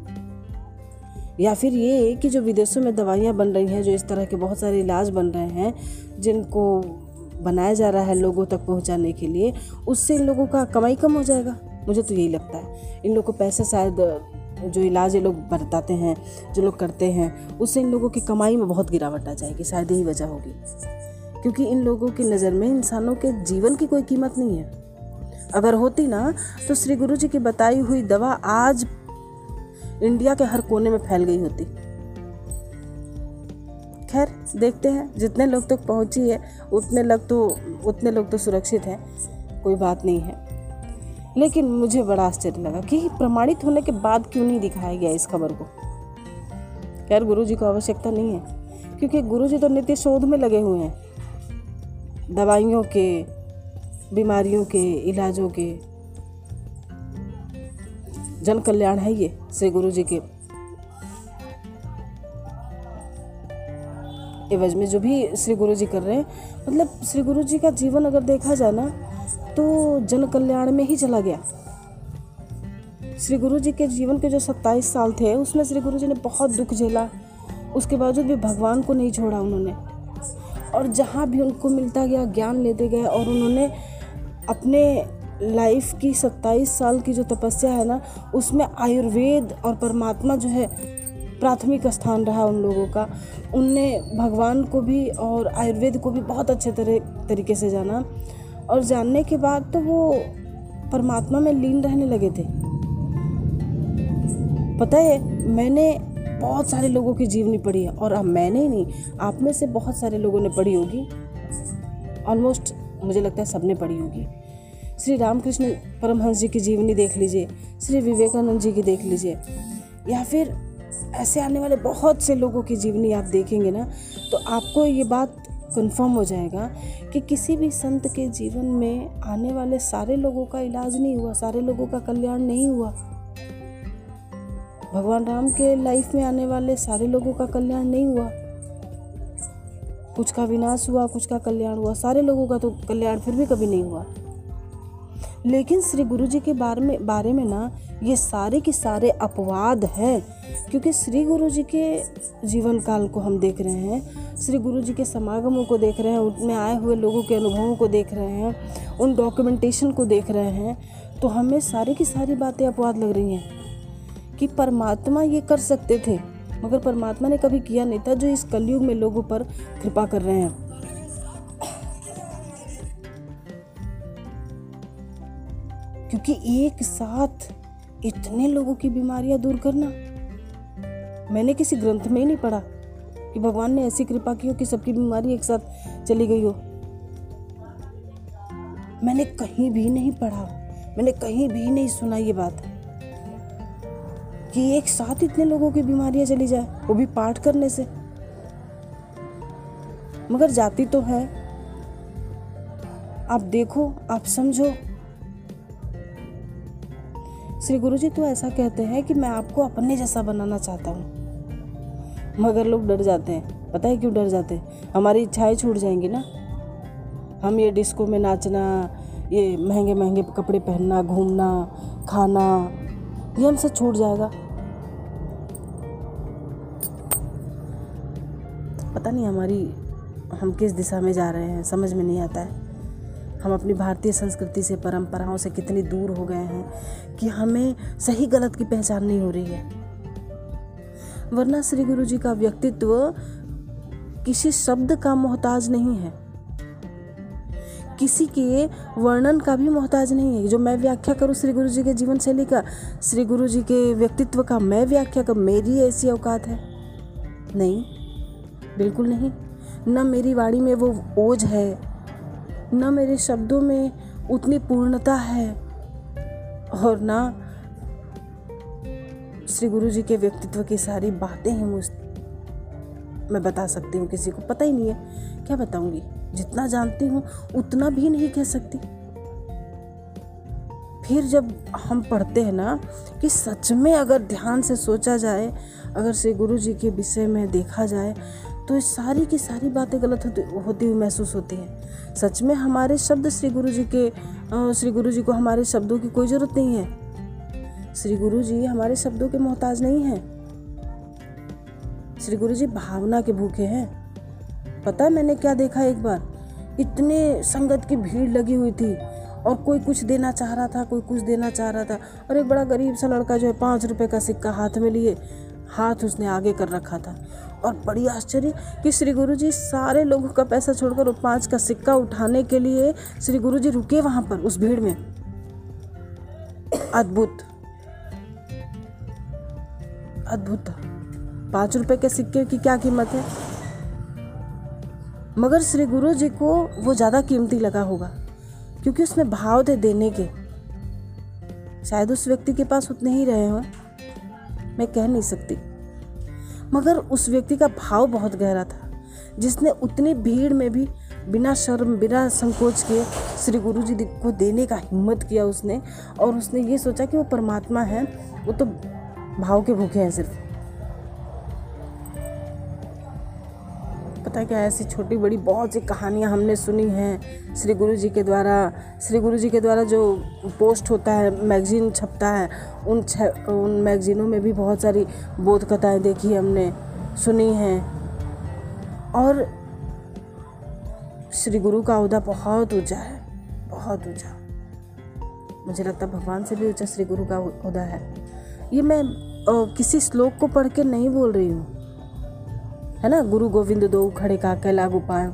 या 1.40 1.54
फिर 1.54 1.72
ये 1.72 2.14
कि 2.14 2.28
जो 2.28 2.40
विदेशों 2.40 2.82
में 2.82 2.96
दवाइयाँ 2.96 3.34
बन 3.34 3.48
रही 3.48 3.66
हैं, 3.66 3.82
जो 3.82 3.90
इस 3.90 4.08
तरह 4.08 4.24
के 4.24 4.36
बहुत 4.36 4.58
सारे 4.58 4.80
इलाज 4.80 5.10
बन 5.10 5.26
रहे 5.26 5.48
हैं, 5.48 5.74
जिनको 6.18 6.82
बनाया 7.42 7.74
जा 7.74 7.90
रहा 7.90 8.02
है 8.02 8.14
लोगों 8.14 8.46
तक 8.46 8.58
पहुँचाने 8.58 9.12
के 9.12 9.26
लिए, 9.26 9.52
उससे 9.88 10.14
इन 10.14 10.22
लोगों 10.22 10.46
का 10.46 10.64
कमाई 10.64 10.94
कम 10.94 11.12
हो 11.12 11.22
जाएगा? 11.22 11.56
मुझे 11.88 12.02
तो 12.02 12.14
यही 12.14 12.28
लगता 12.28 12.58
है। 12.58 13.00
इन 13.04 13.14
लोगों 13.14 13.22
को 13.22 13.32
पैसे 13.32 13.64
शायद 13.64 14.20
जो 14.70 14.80
इलाज 14.80 15.14
ये 15.14 15.20
लोग 15.20 15.34
बताते 15.48 15.94
हैं, 15.94 16.16
जो 16.54 16.62
लोग 16.62 16.78
करते 16.78 17.10
हैं, 17.12 17.58
उससे 17.58 17.80
इन 17.80 17.90
लोगों 17.90 18.08
की 18.08 18.20
कमाई 18.20 18.56
में 18.56 18.68
बहुत 18.68 18.90
गिरावट 18.90 19.28
आ 19.28 19.34
जाएगी, 19.34 19.64
शायद 19.64 19.90
यही 19.92 20.04
वजह 20.04 20.26
होगी। 20.26 20.54
क्योंकि 21.42 21.64
इन 21.64 21.82
लोगों 21.82 22.08
की 22.08 22.24
नज़र 22.24 22.50
में 22.50 22.68
इंसानों 22.68 23.14
के 23.14 23.32
जीवन 23.42 23.76
की 23.76 23.86
कोई 23.86 24.02
कीमत 24.02 24.38
नहीं 24.38 24.58
है। 24.58 24.82
अगर 25.54 25.74
होती 25.74 26.06
ना 26.06 26.34
तो 26.68 26.74
श्री 26.74 26.96
गुरु 26.96 27.16
जी 27.16 27.28
की 27.28 27.38
बताई 27.38 27.78
हुई 27.78 28.02
दवा 28.02 28.32
आज 28.32 28.86
इंडिया 30.02 30.34
के 30.34 30.44
हर 30.44 30.60
कोने 30.60 30.90
में 30.90 30.98
फैल 30.98 31.24
गई 31.24 31.38
होती। 31.38 31.64
खैर, 34.06 34.28
देखते 34.56 34.88
हैं, 34.88 35.12
जितने 35.18 35.46
लोग 35.46 35.62
तक 35.62 35.76
तो 35.76 35.86
पहुँची 35.86 36.28
है, 36.28 36.40
उतने 36.72 37.02
लोग 37.02 37.26
तो 37.28 37.58
उतने 37.84 38.10
लोग 38.10 38.30
तो 38.30 38.38
सुरक्षित 38.38 38.82
हैं, 38.82 38.98
कोई 39.62 39.74
बात 39.74 40.04
नहीं 40.04 40.20
है। 40.20 40.51
लेकिन 41.36 41.66
मुझे 41.66 42.02
बड़ा 42.02 42.22
आश्चर्य 42.22 42.60
लगा 42.60 42.80
कि 42.80 43.08
प्रमाणित 43.08 43.64
होने 43.64 43.82
के 43.82 43.92
बाद 43.92 44.26
क्यों 44.26 44.44
नहीं 44.44 44.60
दिखाया 44.60 44.94
गया 44.94 45.10
इस 45.10 45.26
खबर 45.26 45.52
को? 45.52 45.64
खैर 47.08 47.24
गुरु 47.24 47.44
जी 47.44 47.54
को 47.54 47.66
आवश्यकता 47.66 48.10
नहीं 48.10 48.32
है, 48.32 48.40
क्योंकि 48.98 49.22
गुरु 49.22 49.48
जी 49.48 49.58
तो 49.58 49.68
नित्य 49.68 49.96
शोध 49.96 50.24
में 50.24 50.38
लगे 50.38 50.60
हुए 50.60 50.78
हैं। 50.78 52.34
दवाइयों 52.34 52.82
के, 52.82 53.22
बीमारियों 54.14 54.64
के, 54.64 54.92
इलाजों 54.92 55.48
के। 55.58 55.72
जन 58.42 58.58
कल्याण 58.58 58.98
है 58.98 59.12
ये, 59.12 59.38
श्री 59.52 59.70
गुरु 59.70 59.90
जी 59.90 60.04
के। 60.12 60.20
एवज 64.54 64.74
में 64.74 64.86
जो 64.86 65.00
भी 65.00 65.36
श्री 65.36 65.54
गुरु 65.54 65.74
जी 65.74 65.86
कर 65.86 66.02
रहे 66.02 66.16
हैं 66.16 66.26
मतलब 66.68 66.88
श्री 67.04 67.22
गुरु 67.22 67.42
जी 67.42 67.58
का 67.58 67.70
जीवन 67.70 68.04
अगर 68.04 68.22
देखा 68.22 68.54
जाए 68.54 68.72
ना 68.72 68.86
तो 69.56 70.00
जन 70.00 70.26
कल्याण 70.26 70.70
में 70.70 70.84
ही 70.84 70.96
चला 70.96 71.20
गया। 71.20 71.40
श्री 73.18 73.38
गुरु 73.38 73.58
जी 73.58 73.72
के 73.72 73.86
जीवन 73.86 74.18
के 74.18 74.28
जो 74.28 74.38
सत्ताईस 74.38 74.92
साल 74.92 75.12
थे, 75.12 75.34
उसमें 75.34 75.64
श्री 75.64 75.80
गुरु 75.80 75.98
जी 75.98 76.06
ने 76.06 76.14
बहुत 76.14 76.56
दुख 76.56 76.74
झेला। 76.74 77.08
उसके 77.76 77.96
बावजूद 77.96 78.26
भी 78.26 78.36
भगवान 78.36 78.82
को 78.82 78.92
नहीं 78.92 79.12
छोड़ा 79.12 79.40
उन्होंने। 79.40 79.74
और 80.74 80.86
जहाँ 80.86 81.30
भी 81.30 81.40
उनको 81.40 81.68
मिलता 81.68 82.06
गया, 82.06 82.24
ज्ञान 82.24 82.56
लेते 82.56 82.88
गए 82.88 83.02
और 83.02 83.28
उन्होंने 83.28 83.72
अपने 84.48 85.06
लाइफ 85.42 85.94
की 85.98 86.14
सत्ताईस 86.14 86.70
साल 86.70 87.00
की 87.00 87.12
जो 87.12 87.22
तपस्या 87.22 87.70
है 87.70 87.84
ना, 87.84 88.00
उसमें 88.34 88.68
आयुर्वेद 88.78 89.56
और 89.64 89.74
परमात्मा 89.74 90.36
जो 90.36 90.48
है, 90.48 90.66
प्राथमिक 91.40 91.86
स्थान 91.86 92.24
रहा 92.24 92.44
उन 92.44 92.54
लोगों 92.54 92.86
का। 92.88 93.08
उनने 93.54 94.00
भगवान 94.18 94.64
को 94.64 94.80
भी 94.80 95.08
और 95.08 95.48
आयुर्वेद 95.48 95.98
को 95.98 96.10
भी 96.10 96.20
बहुत 96.20 96.50
अच्छे 96.50 96.72
तरह 96.72 96.98
तरीके 97.28 97.54
से 97.54 97.70
जाना। 97.70 98.04
और 98.72 98.84
जानने 98.84 99.22
के 99.22 99.36
बाद 99.36 99.70
तो 99.72 99.80
वो 99.80 100.12
परमात्मा 100.92 101.40
में 101.40 101.52
लीन 101.52 101.82
रहने 101.82 102.06
लगे 102.06 102.30
थे। 102.30 102.44
पता 104.78 104.98
है, 104.98 105.18
मैंने 105.48 105.92
बहुत 106.40 106.70
सारे 106.70 106.88
लोगों 106.88 107.14
की 107.14 107.26
जीवनी 107.26 107.58
पढ़ी 107.58 107.82
है 107.84 107.90
और 107.90 108.12
अब 108.12 108.24
मैंने 108.24 108.60
ही 108.60 108.68
नहीं, 108.68 108.86
आप 109.20 109.42
में 109.42 109.52
से 109.52 109.66
बहुत 109.68 109.96
सारे 109.96 110.18
लोगों 110.18 110.40
ने 110.40 110.48
पढ़ी 110.48 110.74
होगी। 110.74 111.08
ऑलमोस्ट 112.24 112.72
मुझे 113.04 113.20
लगता 113.20 113.42
है 113.42 113.46
सबने 113.46 113.74
पढ़ी 113.74 113.98
होगी। 113.98 114.26
श्री 115.00 115.16
रामकृष्ण 115.16 115.70
परमहंस 116.02 116.38
जी 116.38 116.48
की 116.48 116.60
जीवनी 116.60 116.94
देख 116.94 117.16
लीजिए, 117.16 117.48
श्री 117.82 118.00
विवेकानंद 118.00 118.60
जी 118.60 118.72
की 118.72 118.82
देख 118.82 119.04
लीजिए, 119.04 119.36
या 120.08 120.22
फिर 120.24 120.54
ऐसे 121.14 121.40
आने 121.40 121.60
वाले 121.60 121.76
बहुत 121.76 122.22
से 122.22 122.34
लोगों 122.34 122.62
की 122.62 122.76
जीवनी 122.76 123.12
आप 123.12 123.24
देखेंगे 123.24 123.70
ना 123.70 123.84
तो 124.30 124.36
आपको 124.48 124.84
ये 124.86 125.04
बात 125.04 125.36
कंफर्म 125.74 126.10
हो 126.10 126.24
जाएगा 126.24 126.70
कि 127.12 127.20
किसी 127.20 127.56
भी 127.56 127.70
संत 127.70 128.06
के 128.06 128.28
जीवन 128.28 128.64
में 128.64 129.20
आने 129.20 129.52
वाले 129.52 129.78
सारे 129.78 130.16
लोगों 130.16 130.46
का 130.46 130.60
इलाज 130.60 130.96
नहीं 130.96 131.16
हुआ, 131.16 131.32
सारे 131.32 131.60
लोगों 131.60 131.86
का 131.86 131.98
कल्याण 131.98 132.38
नहीं 132.38 132.68
हुआ। 132.68 132.90
भगवान 134.94 135.24
राम 135.24 135.50
के 135.50 135.74
लाइफ 135.76 136.14
में 136.14 136.22
आने 136.22 136.46
वाले 136.46 136.76
सारे 136.76 137.06
लोगों 137.06 137.32
का 137.32 137.46
कल्याण 137.46 137.84
नहीं 137.84 138.06
हुआ। 138.06 138.30
कुछ 140.16 140.32
का 140.32 140.44
विनाश 140.44 140.88
हुआ, 140.90 141.06
कुछ 141.06 141.26
का 141.26 141.38
कल्याण 141.38 141.76
हुआ, 141.76 141.94
सारे 141.94 142.22
लोगों 142.22 142.46
का 142.46 142.58
तो 142.58 142.70
कल्याण 142.88 143.18
फिर 143.18 143.34
भी 143.34 143.46
कभी 143.46 143.66
नहीं 143.66 143.82
हुआ। 143.82 144.04
लेकिन 145.46 145.80
श्री 145.80 146.04
गुरु 146.04 146.26
जी 146.26 146.40
के 146.40 146.52
बारे 146.52 146.80
में 146.80 147.06
बारे 147.06 147.32
में 147.32 147.44
ना 147.44 147.70
ये 148.02 148.16
सारे 148.16 148.60
के 148.60 148.72
सारे 148.72 149.10
अपवाद 149.10 149.84
हैं, 149.84 150.20
क्योंकि 150.70 150.92
श्री 150.92 151.24
गुरु 151.24 151.48
जी 151.50 151.62
के 151.74 152.02
जीवन 152.44 152.78
काल 152.80 153.06
को 153.08 153.20
हम 153.20 153.38
देख 153.38 153.60
रहे 153.60 153.72
हैं, 153.72 154.36
श्री 154.36 154.58
गुरु 154.58 154.80
जी 154.80 154.94
के 154.94 155.04
समागमों 155.04 155.64
को 155.64 155.78
देख 155.78 156.00
रहे 156.00 156.12
हैं, 156.12 156.18
उनमें 156.18 156.54
आए 156.54 156.76
हुए 156.76 156.96
लोगों 156.96 157.22
के 157.22 157.34
अनुभवों 157.34 157.76
को 157.76 157.88
देख 157.88 158.12
रहे 158.14 158.30
हैं, 158.30 158.98
उन 158.98 159.14
डॉक्यूमेंटेशन 159.14 159.92
को 159.92 160.04
देख 160.04 160.30
रहे 160.30 160.50
हैं 160.50 160.76
तो 161.20 161.28
हमें 161.28 161.58
सारी 161.60 161.94
की 161.94 162.04
सारी 162.04 162.34
बातें 162.34 162.66
अपवाद 162.66 162.98
लग 162.98 163.10
रही 163.10 163.34
हैं, 163.34 164.36
कि 164.38 164.46
परमात्मा 164.48 165.22
ये 165.22 165.40
कर 165.40 165.58
सकते 165.60 166.02
थे, 166.06 166.18
मगर 166.64 166.78
परमात्मा 166.78 167.28
ने 167.28 167.38
कभी 167.38 167.60
किया 167.60 167.84
नहीं 167.84 167.98
था 167.98 168.14
जो 168.14 168.26
इस 168.26 168.44
कलयुग 168.44 168.82
में 168.82 168.94
लोगों 168.94 169.22
पर 169.22 169.42
कृपा 169.82 170.06
कर 170.06 170.22
रहे 170.22 170.40
हैं। 170.40 170.70
क्योंकि 176.10 176.32
एक 176.56 176.82
साथ 176.82 177.52
इतने 178.04 178.48
लोगों 178.48 178.74
की 178.74 178.90
बीमारियाँ 178.90 179.38
दूर 179.38 179.56
करना। 179.56 179.86
मैंने 181.34 181.54
किसी 181.54 181.76
ग्रंथ 181.76 182.06
में 182.06 182.20
ही 182.20 182.26
नहीं 182.26 182.36
पढ़ा 182.36 182.60
कि 183.34 183.40
भगवान 183.40 183.72
ने 183.72 183.86
ऐसी 183.86 184.04
कृपा 184.04 184.34
की 184.34 184.48
हो 184.48 184.54
कि 184.54 184.64
सबकी 184.64 184.92
बीमारी 184.92 185.34
एक 185.34 185.44
साथ 185.44 186.04
चली 186.04 186.26
गई 186.26 186.42
हो। 186.42 186.52
मैंने 189.04 189.24
कहीं 189.24 189.70
भी 189.70 189.88
नहीं 189.90 190.12
पढ़ा, 190.12 190.42
मैंने 190.98 191.12
कहीं 191.12 191.48
भी 191.48 191.70
नहीं 191.70 191.88
सुना 191.88 192.16
ये 192.16 192.32
बात 192.32 192.62
कि 194.54 194.68
एक 194.76 194.88
साथ 194.88 195.22
इतने 195.24 195.44
लोगों 195.44 195.70
की 195.72 195.82
बीमारियाँ 195.82 196.26
चली 196.26 196.46
जाए, 196.46 196.86
वो 196.86 196.94
भी 196.94 197.06
पाठ 197.06 197.38
करने 197.38 197.68
से। 197.68 197.86
मगर 200.30 200.50
जाती 200.50 200.86
तो 200.86 201.00
है। 201.00 201.24
आप 203.30 203.40
देखो, 203.40 203.92
आप 204.10 204.24
समझो 204.24 204.72
श्री 207.66 207.78
गुरु 207.78 207.96
जी 207.96 208.10
तो 208.10 208.22
ऐसा 208.22 208.48
कहते 208.48 208.82
हैं 208.82 209.02
कि 209.02 209.14
मैं 209.14 209.28
आपको 209.28 209.62
अपने 209.62 209.96
जैसा 209.96 210.22
बनाना 210.22 210.58
चाहता 210.58 210.90
हूँ। 210.90 211.12
मगर 212.40 212.66
लोग 212.66 212.86
डर 212.86 213.02
जाते 213.02 213.32
हैं। 213.32 213.72
पता 213.72 213.88
है 213.88 213.96
क्यों 213.96 214.14
डर 214.14 214.28
जाते 214.28 214.54
हैं? 214.54 214.90
हमारी 214.96 215.22
इच्छाएँ 215.22 215.54
छूट 215.54 215.76
जाएँगी 215.76 216.08
ना। 216.08 216.24
हम 217.44 217.60
ये 217.60 217.70
डिस्को 217.70 218.06
में 218.06 218.18
नाचना, 218.18 218.90
ये 219.32 219.56
महँगे 219.56 219.94
महँगे 219.94 220.22
कपड़े 220.22 220.58
पहनना, 220.58 221.02
घूमना, 221.02 221.76
खाना, 222.08 222.70
ये 223.38 223.48
हमसे 223.48 223.68
छूट 223.68 223.94
जाएगा। 223.94 224.30
पता 228.94 229.10
नहीं 229.10 229.26
हमारी, 229.26 229.74
हम 230.40 230.52
किस 230.52 230.72
दिशा 230.72 231.00
में 231.00 231.12
जा 231.12 231.30
रहे 231.30 231.44
हैं, 231.44 231.62
समझ 231.62 231.92
में 231.92 232.04
नहीं 232.04 232.20
आता 232.20 232.40
है। 232.40 232.61
हम 233.44 233.54
अपनी 233.54 233.74
भारतीय 233.74 234.12
संस्कृति 234.12 234.62
से, 234.62 234.76
परंपराओं 234.76 235.36
से 235.36 235.50
कितनी 235.50 235.82
दूर 235.82 236.10
हो 236.10 236.24
गए 236.24 236.34
हैं 236.34 236.72
कि 237.16 237.28
हमें 237.28 237.76
सही 237.98 238.26
गलत 238.26 238.56
की 238.56 238.64
पहचान 238.64 239.04
नहीं 239.04 239.20
हो 239.20 239.30
रही 239.30 239.44
है। 239.44 239.70
वरना 241.32 241.62
श्री 241.62 241.84
गुरु 241.84 242.04
जी 242.04 242.18
का 242.18 242.32
व्यक्तित्व 242.32 243.14
किसी 244.26 244.52
शब्द 244.52 244.96
का 244.96 245.14
मोहताज 245.14 245.70
नहीं 245.70 245.96
है। 245.96 246.22
किसी 247.98 248.26
के 248.26 248.66
वर्णन 249.00 249.40
का 249.40 249.56
भी 249.56 249.68
मोहताज 249.68 250.12
नहीं 250.12 250.42
है। 250.42 250.48
जो 250.48 250.58
मैं 250.58 250.76
व्याख्या 250.76 251.14
करूँ 251.14 251.34
श्री 251.34 251.52
गुरु 251.52 251.68
जी 251.68 251.84
के 251.84 251.94
जीवन 251.94 252.18
शैली 252.18 252.44
का 252.44 252.62
श्री 253.02 253.24
गुरु 253.24 253.48
जी 253.48 253.62
के 253.62 253.94
व्यक्तित्व 253.94 254.42
का 254.42 254.58
मैं 254.58 254.86
व्याख्या 254.86 255.22
कर, 255.22 255.32
मेरी 255.32 255.80
ऐसी 255.80 256.10
औकात 256.10 256.46
है? 256.46 256.60
नहीं, 257.56 257.84
बिल्कुल 258.78 259.08
नहीं। 259.08 259.32
न 259.88 260.06
मेरी 260.06 260.34
वाणी 260.34 260.60
में 260.60 260.74
वो 260.74 261.04
ओझ 261.18 261.44
है 261.44 261.91
न 262.74 262.94
मेरे 262.94 263.16
शब्दों 263.16 263.60
में 263.60 263.92
उतनी 264.30 264.58
पूर्णता 264.58 265.14
है 265.14 265.52
और 266.84 267.00
ना 267.00 267.48
श्री 269.48 269.68
गुरु 269.68 269.90
जी 269.90 270.02
के 270.02 270.16
व्यक्तित्व 270.16 270.62
की 270.62 270.78
सारी 270.78 271.10
बातें 271.10 271.52
ही 271.52 271.64
मुझ 271.64 271.90
मैं 273.30 273.42
बता 273.42 273.66
सकती 273.66 273.98
हूँ, 273.98 274.06
किसी 274.06 274.30
को 274.30 274.42
पता 274.42 274.64
ही 274.64 274.72
नहीं 274.72 274.88
है। 274.88 274.94
क्या 275.46 275.56
बताऊँगी? 275.56 276.02
जितना 276.34 276.66
जानती 276.66 277.06
हूँ, 277.06 277.24
उतना 277.56 277.90
भी 277.90 278.10
नहीं 278.10 278.28
कह 278.28 278.44
सकती। 278.44 278.78
फिर 281.08 281.24
जब 281.24 281.54
हम 281.76 282.02
पढ़ते 282.02 282.42
हैं 282.42 282.52
ना 282.52 282.80
कि 283.20 283.28
सच 283.28 283.72
में 283.72 283.94
अगर 283.94 284.22
ध्यान 284.22 284.62
से 284.62 284.76
सोचा 284.76 285.16
जाए, 285.16 285.52
अगर 285.96 286.12
श्री 286.12 286.32
गुरु 286.34 286.58
जी 286.58 286.74
के 286.74 286.90
विषय 286.90 287.26
में 287.26 287.50
देखा 287.50 287.86
जाए 287.86 288.14
तो 288.68 288.76
इस 288.76 288.94
सारी 288.96 289.24
की 289.26 289.38
सारी 289.38 289.68
बातें 289.68 290.00
गलत 290.02 290.24
होती 290.26 290.42
होती 290.66 290.86
हुई 290.86 290.94
महसूस 290.94 291.34
होती 291.34 291.56
हैं। 291.56 292.14
सच 292.14 292.42
में 292.42 292.54
हमारे 292.54 292.98
शब्द 292.98 293.28
श्री 293.28 293.50
गुरु 293.50 293.68
जी 293.68 293.84
के 293.94 294.08
श्री 294.74 294.90
गुरु 294.90 295.10
जी 295.10 295.22
को 295.22 295.32
हमारे 295.32 295.64
शब्दों 295.64 295.98
की 295.98 296.08
कोई 296.08 296.26
ज़रूरत 296.26 296.56
नहीं 296.56 296.76
है। 296.76 297.94
श्री 297.94 298.16
गुरु 298.16 298.42
जी 298.42 298.64
हमारे 298.64 298.96
शब्दों 298.96 299.28
के 299.28 299.38
मोहताज 299.38 299.82
नहीं 299.82 300.02
हैं। 300.02 300.20
श्री 302.20 302.36
गुरु 302.36 302.54
जी 302.54 302.66
भावना 302.66 303.20
के 303.20 303.32
भूखे 303.32 303.62
हैं। 303.64 304.82
पता 304.84 305.04
है 305.04 305.10
मैंने 305.10 305.34
क्या 305.34 305.54
देखा 305.54 305.82
एक 305.82 306.02
बार? 306.02 306.22
इतने 306.80 307.42
संगत 307.42 307.84
की 307.88 307.96
भीड़ 307.96 308.28
लगी 308.30 308.54
हुई 308.54 308.72
थी 308.72 308.94
और 308.94 309.54
कोई 309.56 309.78
कुछ 309.80 310.02
देना 310.04 310.30
चाह 310.32 310.52
रहा 310.54 310.66
था, 310.66 310.84
कोई 310.84 311.00
कुछ 311.00 311.20
देना 311.20 311.50
चाह 311.50 311.70
रहा 311.70 311.84
था 311.84 311.98
और 312.30 312.36
एक 312.36 312.48
बड़ा 312.48 312.64
गरीब 312.64 312.94
सा 312.96 313.06
लड़का 313.08 313.36
जो 313.36 313.46
है 313.46 313.52
पाँच 313.52 313.84
रुपए 313.84 314.06
का 314.06 314.18
सिक्का 314.18 314.50
हाथ 314.50 314.78
में 314.78 314.90
लिए 314.90 315.16
हाथ 315.72 316.04
उसने 316.04 316.26
आगे 316.28 316.52
कर 316.52 316.68
रखा 316.68 316.98
था। 316.98 317.14
और 317.64 317.74
बड़ी 317.86 318.06
आश्चर्य 318.06 318.52
कि 318.82 318.92
श्री 318.92 319.12
गुरु 319.12 319.34
जी 319.34 319.50
सारे 319.52 320.04
लोगों 320.04 320.28
का 320.28 320.44
पैसा 320.44 320.72
छोड़कर 320.72 321.04
वो 321.04 321.12
पाँच 321.12 321.46
का 321.46 321.58
सिक्का 321.58 321.94
उठाने 321.96 322.42
के 322.42 322.58
लिए 322.58 322.92
श्री 323.22 323.38
गुरु 323.38 323.58
जी 323.58 323.70
रुके 323.70 324.00
वहाँ 324.00 324.22
पर 324.22 324.38
उस 324.40 324.58
भीड़ 324.58 324.80
में। 324.80 324.94
अद्भुत। 326.94 327.38
अद्भुत। 330.28 330.74
पाँच 331.52 331.76
रुपए 331.76 331.96
के 331.96 332.08
सिक्के 332.08 332.44
की 332.44 332.58
क्या 332.58 332.76
कीमत 332.76 333.08
है? 333.08 333.24
मगर 335.38 335.62
श्री 335.62 335.86
गुरु 335.86 336.12
जी 336.14 336.28
को 336.30 336.54
वो 336.78 336.94
ज़्यादा 336.94 337.20
कीमती 337.22 337.58
लगा 337.58 337.82
होगा, 337.82 338.10
क्योंकि 338.82 339.02
उसमें 339.02 339.30
भाव 339.30 339.62
थे 339.62 339.76
देने 339.78 340.10
के। 340.10 340.26
शायद 341.84 342.10
उस 342.12 342.26
व्यक्ति 342.28 342.52
के 342.52 342.64
पास 342.64 342.90
उतने 342.90 343.10
ही 343.10 343.24
रहे 343.24 343.46
हों। 343.46 343.62
मैं 344.78 344.86
कह 344.86 345.06
नहीं 345.06 345.22
सकती। 345.22 345.56
मगर 346.74 346.96
उस 346.96 347.28
व्यक्ति 347.28 347.56
का 347.56 347.68
भाव 347.68 348.06
बहुत 348.06 348.36
गहरा 348.36 348.64
था, 348.64 348.90
जिसने 349.38 349.70
उतनी 349.70 350.14
भीड़ 350.14 350.52
में 350.52 350.70
भी 350.70 350.88
बिना 351.28 351.54
शर्म, 351.54 351.96
बिना 351.96 352.28
संकोच 352.28 352.82
के 352.82 353.02
श्री 353.38 353.58
गुरु 353.58 353.82
जी 353.82 353.94
को 353.94 354.30
देने 354.32 354.66
का 354.66 354.76
हिम्मत 354.76 355.22
किया 355.22 355.44
उसने 355.44 355.80
और 356.20 356.34
उसने 356.34 356.62
ये 356.62 356.78
सोचा 356.78 357.06
कि 357.06 357.16
वो 357.16 357.22
परमात्मा 357.22 357.82
है, 357.82 358.04
वो 358.44 358.52
तो 358.52 358.64
भाव 359.38 359.62
के 359.62 359.74
भूखे 359.74 359.98
हैं 359.98 360.10
सिर्फ़। 360.10 360.41
पता 364.32 364.42
क्या 364.44 364.58
ऐसी 364.58 364.84
छोटी 364.84 365.16
बड़ी 365.16 365.36
बहुत 365.36 365.72
सी 365.72 365.80
कहानियाँ 365.80 366.30
हमने 366.30 366.54
सुनी 366.56 366.88
हैं 366.88 367.54
श्री 367.54 367.74
गुरु 367.74 367.96
जी 367.96 368.08
के 368.08 368.22
द्वारा। 368.22 368.54
श्री 369.02 369.18
गुरु 369.20 369.38
जी 369.38 369.48
के 369.50 369.60
द्वारा 369.60 369.82
जो 369.84 370.00
पोस्ट 370.58 370.90
होता 370.90 371.12
है, 371.12 371.44
मैगजीन 371.44 371.90
छपता 371.90 372.28
है, 372.28 372.48
उन 372.88 373.02
छ, 373.02 373.20
उन 373.48 373.70
मैगजीनों 373.80 374.26
में 374.28 374.40
भी 374.40 374.52
बहुत 374.52 374.82
सारी 374.82 375.04
बोध 375.40 375.64
कथाएँ 375.64 375.98
देखी 376.00 376.34
हमने, 376.34 376.72
सुनी 377.16 377.48
हैं। 377.54 377.76
और 379.12 379.44
श्री 381.34 381.58
गुरु 381.58 381.82
का 381.82 381.96
अहदा 381.96 382.20
बहुत 382.22 382.74
ऊँचा 382.74 382.96
है, 382.96 383.20
बहुत 383.70 384.06
ऊँचा। 384.08 384.36
मुझे 385.66 385.84
लगता 385.84 386.06
है 386.06 386.12
भगवान 386.12 386.44
से 386.44 386.56
भी 386.56 386.68
ऊँचा 386.68 386.84
श्री 386.84 387.04
गुरु 387.04 387.26
का 387.26 387.36
अहदा 387.36 387.82
है। 387.82 388.00
ये 388.72 388.82
मैं 388.82 389.02
किसी 389.76 390.00
श्लोक 390.00 390.32
को 390.40 390.46
पढ़ 390.48 390.68
के 390.68 390.84
नहीं 390.84 391.10
बोल 391.10 391.32
रही 391.32 391.48
हूँ। 391.48 391.71
है 393.02 393.08
ना? 393.10 393.20
गुरु 393.22 393.48
गोविंद 393.48 393.84
दो 393.84 394.08
खड़े 394.10 394.36
का 394.36 394.54
कै 394.54 394.72
लागू 394.72 394.98
पाए 395.00 395.32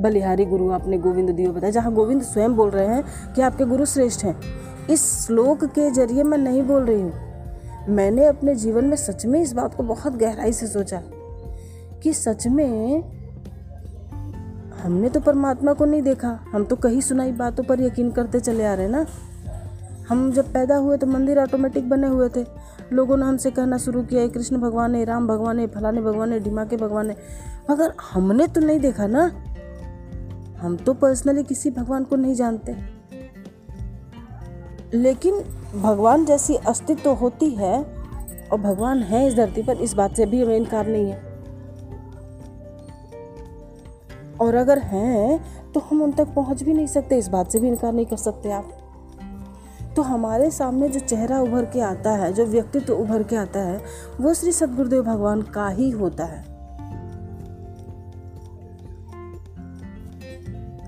बलिहारी 0.00 0.44
गुरु 0.44 0.70
आपने 0.70 0.98
गोविंद 0.98 1.30
दियो 1.30 1.52
बताया। 1.52 1.70
जहाँ 1.70 1.92
गोविंद 1.92 2.22
स्वयं 2.22 2.54
बोल 2.56 2.70
रहे 2.70 2.86
हैं 2.86 3.32
कि 3.34 3.42
आपके 3.42 3.64
गुरु 3.64 3.84
श्रेष्ठ 3.84 4.24
हैं। 4.24 4.34
इस 4.90 5.02
श्लोक 5.26 5.64
के 5.64 5.90
ज़रिए 5.90 6.22
मैं 6.22 6.38
नहीं 6.38 6.62
बोल 6.62 6.84
रही 6.84 7.00
हूँ। 7.00 7.12
मैंने 7.88 8.24
अपने 8.26 8.54
जीवन 8.54 8.84
में 8.84 8.96
सच 8.96 9.26
में 9.26 9.40
इस 9.40 9.52
बात 9.52 9.74
को 9.74 9.82
बहुत 9.82 10.16
गहराई 10.16 10.52
से 10.52 10.66
सोचा 10.66 11.00
कि 12.02 12.12
सच 12.12 12.46
में 12.46 13.02
हमने 14.82 15.08
तो 15.08 15.20
परमात्मा 15.20 15.72
को 15.72 15.84
नहीं 15.84 16.02
देखा। 16.02 16.38
हम 16.52 16.64
तो 16.64 16.76
कहीं 16.76 17.00
सुनाई 17.00 17.32
बातों 17.32 17.64
पर 17.64 17.80
यकीन 17.80 18.10
करते 18.10 18.40
चले 18.40 18.64
आ 18.64 18.74
रहे 18.74 18.88
ना? 18.88 19.06
हम 20.08 20.30
जब 20.32 20.52
पैदा 20.52 20.76
हुए 20.76 20.96
तो 20.96 21.06
मंदिर 21.06 21.38
ऑटोमेटिक 21.38 21.88
बने 21.88 22.06
हुए 22.06 22.28
थे। 22.28 22.44
लोगों 22.92 23.16
ने 23.16 23.26
हमसे 23.26 23.50
कहना 23.50 23.78
शुरू 23.78 24.02
किया 24.02 24.22
है, 24.22 24.28
कृष्ण 24.28 24.58
भगवान 24.58 24.94
है, 24.94 25.04
राम 25.04 25.28
भगवान 25.28 25.58
है, 25.58 25.66
फलाने 25.66 26.00
भगवान 26.00 26.32
है, 26.32 26.40
डिमा 26.40 26.64
के 26.64 26.76
भगवान 26.76 27.10
है। 27.10 27.16
मगर 27.70 27.92
हमने 28.12 28.46
तो 28.46 28.60
नहीं 28.60 28.80
देखा 28.80 29.06
ना। 29.06 29.32
हम 30.58 30.76
तो 30.76 30.94
पर्सनली 30.94 31.44
किसी 31.44 31.70
भगवान 31.70 32.04
को 32.04 32.16
नहीं 32.16 32.34
जानते। 32.34 32.76
लेकिन 34.94 35.34
भगवान 35.82 36.24
जैसी 36.24 36.56
अस्तित्व 36.56 37.02
तो 37.04 37.14
होती 37.14 37.50
है 37.50 37.84
और 38.52 38.60
भगवान 38.60 39.02
है 39.02 39.28
इस 39.28 39.34
धरती 39.34 39.62
पर, 39.62 39.76
इस 39.76 39.94
बात 39.94 40.16
से 40.16 40.26
भी 40.26 40.42
हमें 40.42 40.56
इनकार 40.56 40.86
नहीं 40.86 41.10
है। 41.10 41.28
और 44.40 44.54
अगर 44.54 44.78
हैं 44.78 45.40
तो 45.72 45.80
हम 45.80 46.02
उन 46.02 46.12
तक 46.12 46.28
पहुँच 46.28 46.62
भी 46.62 46.72
नहीं 46.72 46.86
सकते, 46.86 47.18
इस 47.18 47.28
बात 47.28 47.50
से 47.50 47.60
भी 47.60 47.68
इनकार 47.68 47.92
नहीं 47.92 48.06
कर 48.06 48.16
सकते 48.16 48.50
आप। 48.50 48.87
तो 49.98 50.02
हमारे 50.02 50.50
सामने 50.50 50.88
जो 50.88 51.00
चेहरा 51.00 51.38
उभर 51.40 51.64
के 51.64 51.80
आता 51.80 52.10
है, 52.10 52.32
जो 52.32 52.44
व्यक्तित्व 52.46 52.92
उभर 52.92 53.22
के 53.22 53.36
आता 53.36 53.60
है, 53.60 53.80
वो 54.20 54.34
श्री 54.34 54.52
सदगुरुदेव 54.52 55.02
भगवान 55.02 55.40
का 55.42 55.68
ही 55.68 55.90
होता 55.90 56.24
है। 56.24 56.42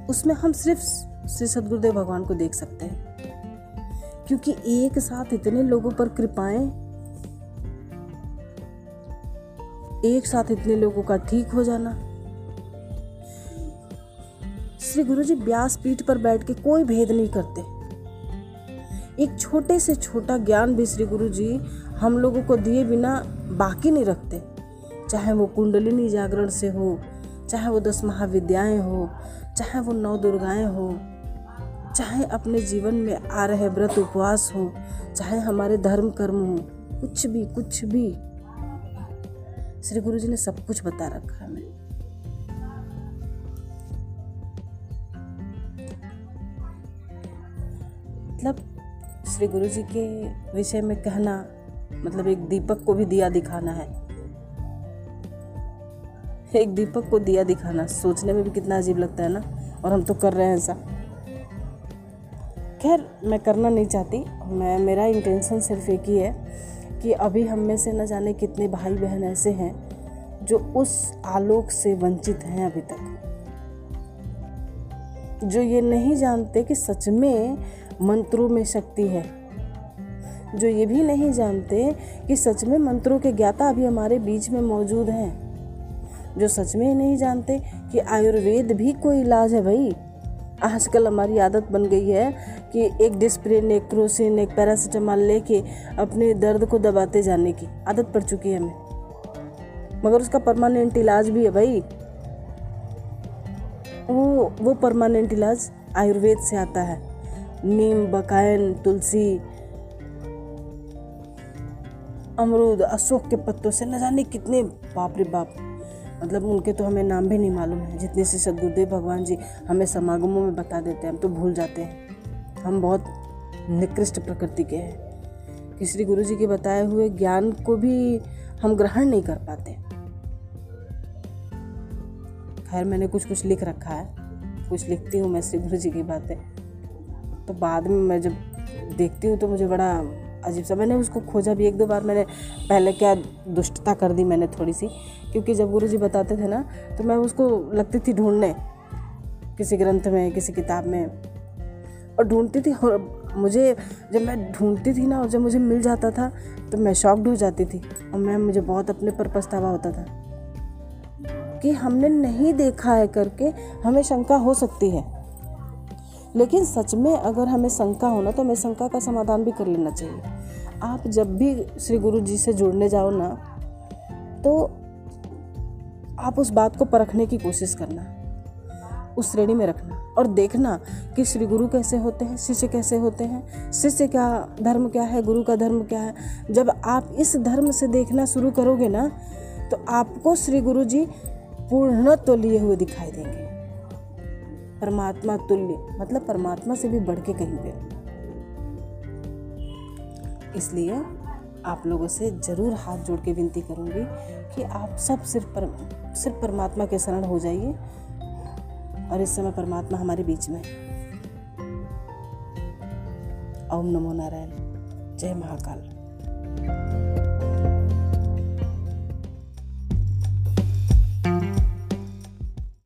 उसमें 0.06 0.34
हम 0.34 0.52
सिर्फ़ 0.52 0.80
श्री 1.28 1.46
सदगुरुदेव 1.46 1.92
भगवान 1.92 2.24
को 2.24 2.34
देख 2.34 2.54
सकते 2.54 2.84
हैं, 2.84 3.16
क्योंकि 4.28 4.54
एक 4.66 4.98
साथ 4.98 5.32
इतने 5.32 5.62
लोगों 5.62 5.90
पर 5.90 6.08
कृपाएँ, 6.08 6.64
एक 10.06 10.26
साथ 10.26 10.50
इतने 10.50 10.76
लोगों 10.76 11.02
का 11.02 11.16
ठीक 11.16 11.48
हो 11.48 11.64
जाना। 11.64 11.98
श्री 14.82 15.04
गुरु 15.04 15.22
जी 15.22 15.34
व्यास 15.34 15.76
पीठ 15.76 16.02
पर 16.02 16.18
बैठ 16.18 16.44
के 16.44 16.54
कोई 16.54 16.84
भेद 16.84 17.10
नहीं 17.12 17.28
करते। 17.28 17.79
एक 19.20 19.40
छोटे 19.40 19.78
से 19.80 19.94
छोटा 19.94 20.38
ज्ञान 20.38 20.74
भी 20.74 20.86
श्री 20.86 21.06
गुरु 21.06 21.28
जी 21.28 21.56
हम 21.98 22.18
लोगों 22.18 22.42
को 22.42 22.56
दिए 22.56 22.84
बिना 22.84 23.22
बाकी 23.52 23.90
नहीं 23.90 24.04
रखते। 24.04 24.42
चाहे 25.10 25.32
वो 25.32 25.46
कुंडलिनी 25.46 26.08
जागरण 26.08 26.48
से 26.48 26.68
हो, 26.68 26.98
चाहे 27.50 27.68
वो 27.68 27.80
दस 27.80 28.04
महाविद्याएँ 28.04 28.78
हो, 28.78 29.08
चाहे 29.56 29.80
वो 29.80 29.92
नौ 29.92 30.16
दुर्गाएँ 30.16 30.64
हो, 30.64 30.88
चाहे 31.96 32.24
अपने 32.24 32.60
जीवन 32.60 32.94
में 32.94 33.28
आ 33.28 33.44
रहे 33.44 33.68
व्रत 33.68 33.98
उपवास 33.98 34.52
हो, 34.56 34.72
चाहे 35.16 35.38
हमारे 35.38 35.76
धर्म 35.78 36.10
कर्म 36.10 36.44
हो, 36.46 36.58
कुछ 37.00 37.26
भी 37.26 37.44
कुछ 37.46 37.84
भी। 37.84 38.10
श्री 39.82 40.00
गुरु 40.00 40.18
जी 40.18 40.28
ने 40.28 40.36
सब 40.36 40.66
कुछ 40.66 40.84
बता 40.84 41.08
रखा 41.08 41.44
हमें 41.44 41.80
मतलब 48.34 48.79
श्री 49.36 49.46
गुरु 49.46 49.66
जी 49.66 49.82
के 49.82 50.28
विषय 50.52 50.80
में 50.80 51.02
कहना 51.02 51.46
मतलब 51.92 52.26
एक 52.26 52.48
दीपक 52.48 52.84
को 52.84 52.94
भी 52.94 53.04
दिया 53.04 53.28
दिखाना 53.28 53.72
है। 53.72 53.88
एक 56.56 56.74
दीपक 56.74 57.10
को 57.10 57.18
दिया 57.18 57.44
दिखाना, 57.44 57.86
सोचने 57.86 58.32
में 58.32 58.44
भी 58.44 58.50
कितना 58.50 58.78
अजीब 58.78 58.98
लगता 58.98 59.22
है 59.22 59.28
ना? 59.28 59.42
और 59.84 59.92
हम 59.92 60.02
तो 60.02 60.14
कर 60.14 60.32
रहे 60.32 60.46
हैं 60.46 60.56
ऐसा। 60.56 60.74
खैर, 62.82 63.10
मैं 63.24 63.38
करना 63.38 63.68
नहीं 63.68 63.86
चाहती। 63.86 64.24
मैं, 64.46 64.78
मेरा 64.78 65.04
इंटेंशन 65.04 65.60
सिर्फ़ 65.60 65.90
एक 65.90 66.02
ही 66.04 66.18
है 66.18 66.46
कि 67.02 67.12
अभी 67.12 67.46
हम 67.46 67.58
में 67.58 67.76
से 67.76 67.92
न 67.92 68.06
जाने 68.06 68.32
कितने 68.32 68.68
भाई 68.68 68.94
बहन 68.94 69.24
ऐसे 69.24 69.50
हैं 69.50 69.90
जो 70.42 70.58
उस 70.58 71.14
आलोक 71.24 71.70
से 71.70 71.94
वंचित 71.94 72.40
हैं 72.42 72.72
अभी 72.72 72.80
तक। 72.80 73.26
जो 75.44 75.62
ये 75.62 75.80
नहीं 75.80 76.16
जानते 76.16 76.62
कि 76.62 76.74
सच 76.74 77.08
में 77.08 77.58
मंत्रों 78.02 78.48
में 78.48 78.64
शक्ति 78.64 79.02
है। 79.02 79.40
जो 80.54 80.66
ये 80.66 80.86
भी 80.86 81.02
नहीं 81.02 81.32
जानते 81.32 81.96
कि 82.26 82.36
सच 82.36 82.64
में 82.64 82.78
मंत्रों 82.78 83.18
के 83.18 83.32
ज्ञाता 83.32 83.68
अभी 83.68 83.84
हमारे 83.84 84.18
बीच 84.18 84.50
में 84.50 84.60
मौजूद 84.60 85.10
हैं। 85.10 85.50
जो 86.38 86.48
सच 86.48 86.76
में 86.76 86.94
नहीं 86.94 87.16
जानते 87.16 87.60
कि 87.92 87.98
आयुर्वेद 87.98 88.72
भी 88.72 88.92
कोई 88.92 89.20
इलाज 89.20 89.54
है 89.54 89.62
भाई। 89.62 89.96
आजकल 90.62 91.06
हमारी 91.06 91.38
आदत 91.38 91.72
बन 91.72 91.84
गई 91.84 92.08
है 92.08 92.34
कि 92.72 92.90
एक 93.00 93.18
डिस्प्रिन, 93.18 93.70
एक 93.70 93.88
क्रोसिन, 93.88 94.38
एक 94.38 94.56
पैरासीटामॉल 94.56 95.18
लेके 95.18 95.62
अपने 95.98 96.34
दर्द 96.34 96.66
को 96.66 96.78
दबाते 96.78 97.22
जाने 97.22 97.52
की 97.52 97.66
आदत 97.88 98.06
पड़ 98.06 98.22
चुकी 98.22 98.50
है 98.50 98.58
हमें। 98.58 98.74
मगर 100.06 100.20
उसका 100.20 100.38
परमानेंट 100.38 100.96
इलाज 100.96 101.30
भी 101.30 101.44
है 101.44 101.50
भाई। 101.50 101.80
वो 104.10 104.52
वो 104.60 104.74
परमानेंट 104.74 105.32
इलाज 105.32 105.70
आयुर्वेद 105.96 106.38
से 106.38 106.56
आता 106.56 106.82
है। 106.82 107.09
नीम, 107.64 108.06
बकायन, 108.06 108.74
तुलसी, 108.74 109.38
अमरूद, 112.38 112.80
अशोक 112.80 113.28
के 113.28 113.36
पत्तों 113.36 113.70
से 113.70 113.84
न 113.84 113.98
जाने 113.98 114.24
कितने 114.24 114.62
बाप 114.62 115.14
रे 115.16 115.24
बाप। 115.24 115.54
मतलब 116.24 116.44
उनके 116.44 116.72
तो 116.72 116.84
हमें 116.84 117.02
नाम 117.02 117.28
भी 117.28 117.38
नहीं 117.38 117.50
मालूम 117.50 117.78
है। 117.78 117.98
जितने 117.98 118.24
से 118.24 118.38
सदगुरुदेव 118.38 118.88
भगवान 118.88 119.24
जी 119.24 119.38
हमें 119.68 119.86
समागमों 119.86 120.40
में 120.40 120.54
बता 120.54 120.80
देते 120.80 121.06
हैं, 121.06 121.08
हम 121.08 121.16
तो 121.16 121.28
भूल 121.28 121.52
जाते 121.52 121.82
हैं। 121.82 122.08
हम 122.62 122.82
बहुत 122.82 123.04
निकृष्ट 123.70 124.20
प्रकृति 124.20 124.64
के 124.64 124.76
हैं। 124.76 125.10
कि 125.78 125.86
श्री 125.86 126.04
गुरु 126.04 126.22
जी 126.22 126.36
के 126.36 126.46
बताए 126.46 126.86
हुए 126.86 127.08
ज्ञान 127.08 127.52
को 127.52 127.76
भी 127.76 128.20
हम 128.62 128.76
ग्रहण 128.76 129.04
नहीं 129.04 129.22
कर 129.22 129.36
पाते। 129.36 129.72
खैर, 132.62 132.84
मैंने 132.84 133.06
कुछ 133.06 133.24
कुछ 133.24 133.44
लिख 133.44 133.62
रखा 133.62 133.90
है। 133.90 134.14
कुछ 134.70 134.88
लिखती 134.88 135.18
हूँ 135.18 135.30
मैं 135.30 135.40
श्री 135.40 135.58
गुरु 135.58 135.76
जी 135.76 135.90
की 135.90 136.02
बातें। 136.02 136.59
तो 137.50 137.54
बाद 137.58 137.86
में 137.86 137.96
मैं 137.98 138.20
जब 138.20 138.32
देखती 138.96 139.28
हूँ 139.28 139.36
तो 139.38 139.46
मुझे 139.48 139.66
बड़ा 139.66 139.90
अजीब 140.44 140.64
सा, 140.64 140.74
मैंने 140.74 140.94
उसको 140.94 141.20
खोजा 141.22 141.54
भी 141.54 141.66
एक 141.66 141.76
दो 141.78 141.86
बार, 141.86 142.02
मैंने 142.02 142.24
पहले 142.68 142.92
क्या 142.92 143.14
दुष्टता 143.48 143.94
कर 143.94 144.12
दी 144.12 144.24
मैंने 144.24 144.46
थोड़ी 144.48 144.72
सी, 144.72 144.88
क्योंकि 145.32 145.54
जब 145.54 145.70
गुरु 145.70 145.88
जी 145.88 145.96
बताते 145.98 146.36
थे 146.36 146.48
ना 146.48 146.62
तो 146.98 147.04
मैं 147.04 147.16
उसको 147.18 147.48
लगती 147.74 147.98
थी 147.98 148.12
ढूँढने, 148.12 148.54
किसी 149.58 149.76
ग्रंथ 149.76 150.06
में, 150.06 150.30
किसी 150.32 150.52
किताब 150.52 150.86
में, 150.86 151.06
और 152.16 152.24
ढूंढती 152.24 152.60
थी, 152.60 152.72
और 152.74 153.32
मुझे 153.36 153.76
जब 154.12 154.22
मैं 154.22 154.52
ढूंढती 154.52 154.94
थी 154.94 155.06
ना, 155.06 155.20
और 155.20 155.28
जब 155.28 155.40
मुझे 155.40 155.58
मिल 155.58 155.82
जाता 155.82 156.10
था 156.10 156.32
तो 156.72 156.78
मैं 156.78 156.94
शॉक्ड 156.94 157.28
हो 157.28 157.34
जाती 157.36 157.64
थी, 157.64 157.82
और 158.14 158.20
मैं, 158.20 158.36
मुझे 158.38 158.60
बहुत 158.62 158.90
अपने 158.90 159.10
पर 159.10 159.28
पछतावा 159.28 159.70
होता 159.70 159.92
था, 159.92 160.06
कि 161.62 161.70
हमने 161.72 162.08
नहीं 162.08 162.52
देखा 162.54 162.94
है 162.94 163.06
करके 163.08 163.52
हमें 163.84 164.02
शंका 164.02 164.36
हो 164.36 164.54
सकती 164.54 164.90
है। 164.90 165.19
लेकिन 166.36 166.64
सच 166.64 166.94
में 166.94 167.12
अगर 167.12 167.48
हमें 167.48 167.68
शंका 167.68 168.08
हो 168.08 168.20
ना 168.22 168.30
तो 168.30 168.42
हमें 168.42 168.54
शंका 168.54 168.88
का 168.88 169.00
समाधान 169.00 169.44
भी 169.44 169.50
कर 169.50 169.66
लेना 169.66 169.90
चाहिए। 169.90 170.22
आप 170.82 171.06
जब 171.08 171.36
भी 171.36 171.54
श्री 171.80 171.98
गुरु 171.98 172.20
जी 172.20 172.36
से 172.38 172.52
जुड़ने 172.52 172.88
जाओ 172.88 173.10
ना 173.10 173.28
तो 174.44 174.62
आप 176.20 176.38
उस 176.38 176.50
बात 176.50 176.76
को 176.76 176.84
परखने 176.84 177.26
की 177.26 177.38
कोशिश 177.38 177.74
करना, 177.74 178.06
उस 179.18 179.30
श्रेणी 179.32 179.54
में 179.54 179.66
रखना 179.66 179.96
और 180.18 180.26
देखना 180.26 180.78
कि 181.16 181.24
श्री 181.24 181.46
गुरु 181.46 181.66
कैसे 181.68 181.96
होते 181.96 182.24
हैं, 182.24 182.36
शिष्य 182.36 182.68
कैसे 182.68 182.96
होते 182.96 183.24
हैं, 183.24 183.72
शिष्य 183.72 184.06
का 184.06 184.56
धर्म 184.62 184.88
क्या 184.88 185.02
है, 185.02 185.22
गुरु 185.22 185.42
का 185.42 185.56
धर्म 185.56 185.82
क्या 185.82 186.00
है। 186.00 186.14
जब 186.50 186.70
आप 186.84 187.14
इस 187.18 187.36
धर्म 187.38 187.70
से 187.70 187.86
देखना 187.88 188.26
शुरू 188.26 188.50
करोगे 188.50 188.88
ना 188.88 189.10
तो 189.70 189.84
आपको 189.88 190.34
श्री 190.36 190.60
गुरु 190.60 190.84
जी 190.84 191.06
पूर्णत्व 191.70 192.34
लिए 192.34 192.58
हुए 192.58 192.76
दिखाई 192.76 193.10
देंगे। 193.10 193.48
परमात्मा 194.80 195.36
तुल्य 195.36 195.96
मतलब 196.00 196.26
परमात्मा 196.26 196.74
से 196.74 196.88
भी 196.88 197.00
बढ़ 197.00 197.20
के 197.20 197.32
कहीं 197.32 197.58
पे। 197.58 197.72
इसलिए 200.58 201.02
आप 201.66 201.82
लोगों 201.86 202.06
से 202.08 202.30
ज़रूर 202.30 202.74
हाथ 202.74 202.98
जोड़ 202.98 203.18
के 203.20 203.32
विनती 203.32 203.60
करूँगी 203.60 204.04
कि 204.54 204.62
आप 204.62 204.96
सब 204.96 205.22
सिर्फ़ 205.22 205.46
पर, 205.46 205.66
सिर्फ़ 206.14 206.36
परमात्मा 206.36 206.86
के 206.86 206.98
शरण 206.98 207.24
हो 207.24 207.38
जाइए 207.38 207.72
और 209.12 209.20
इस 209.20 209.36
समय 209.36 209.50
परमात्मा 209.50 209.98
हमारे 209.98 210.24
बीच 210.24 210.48
में 210.48 210.60
ओम 213.72 213.86
नमो 213.86 214.12
नारायण। 214.12 214.50
जय 215.16 215.34
महाकाल। 215.34 215.78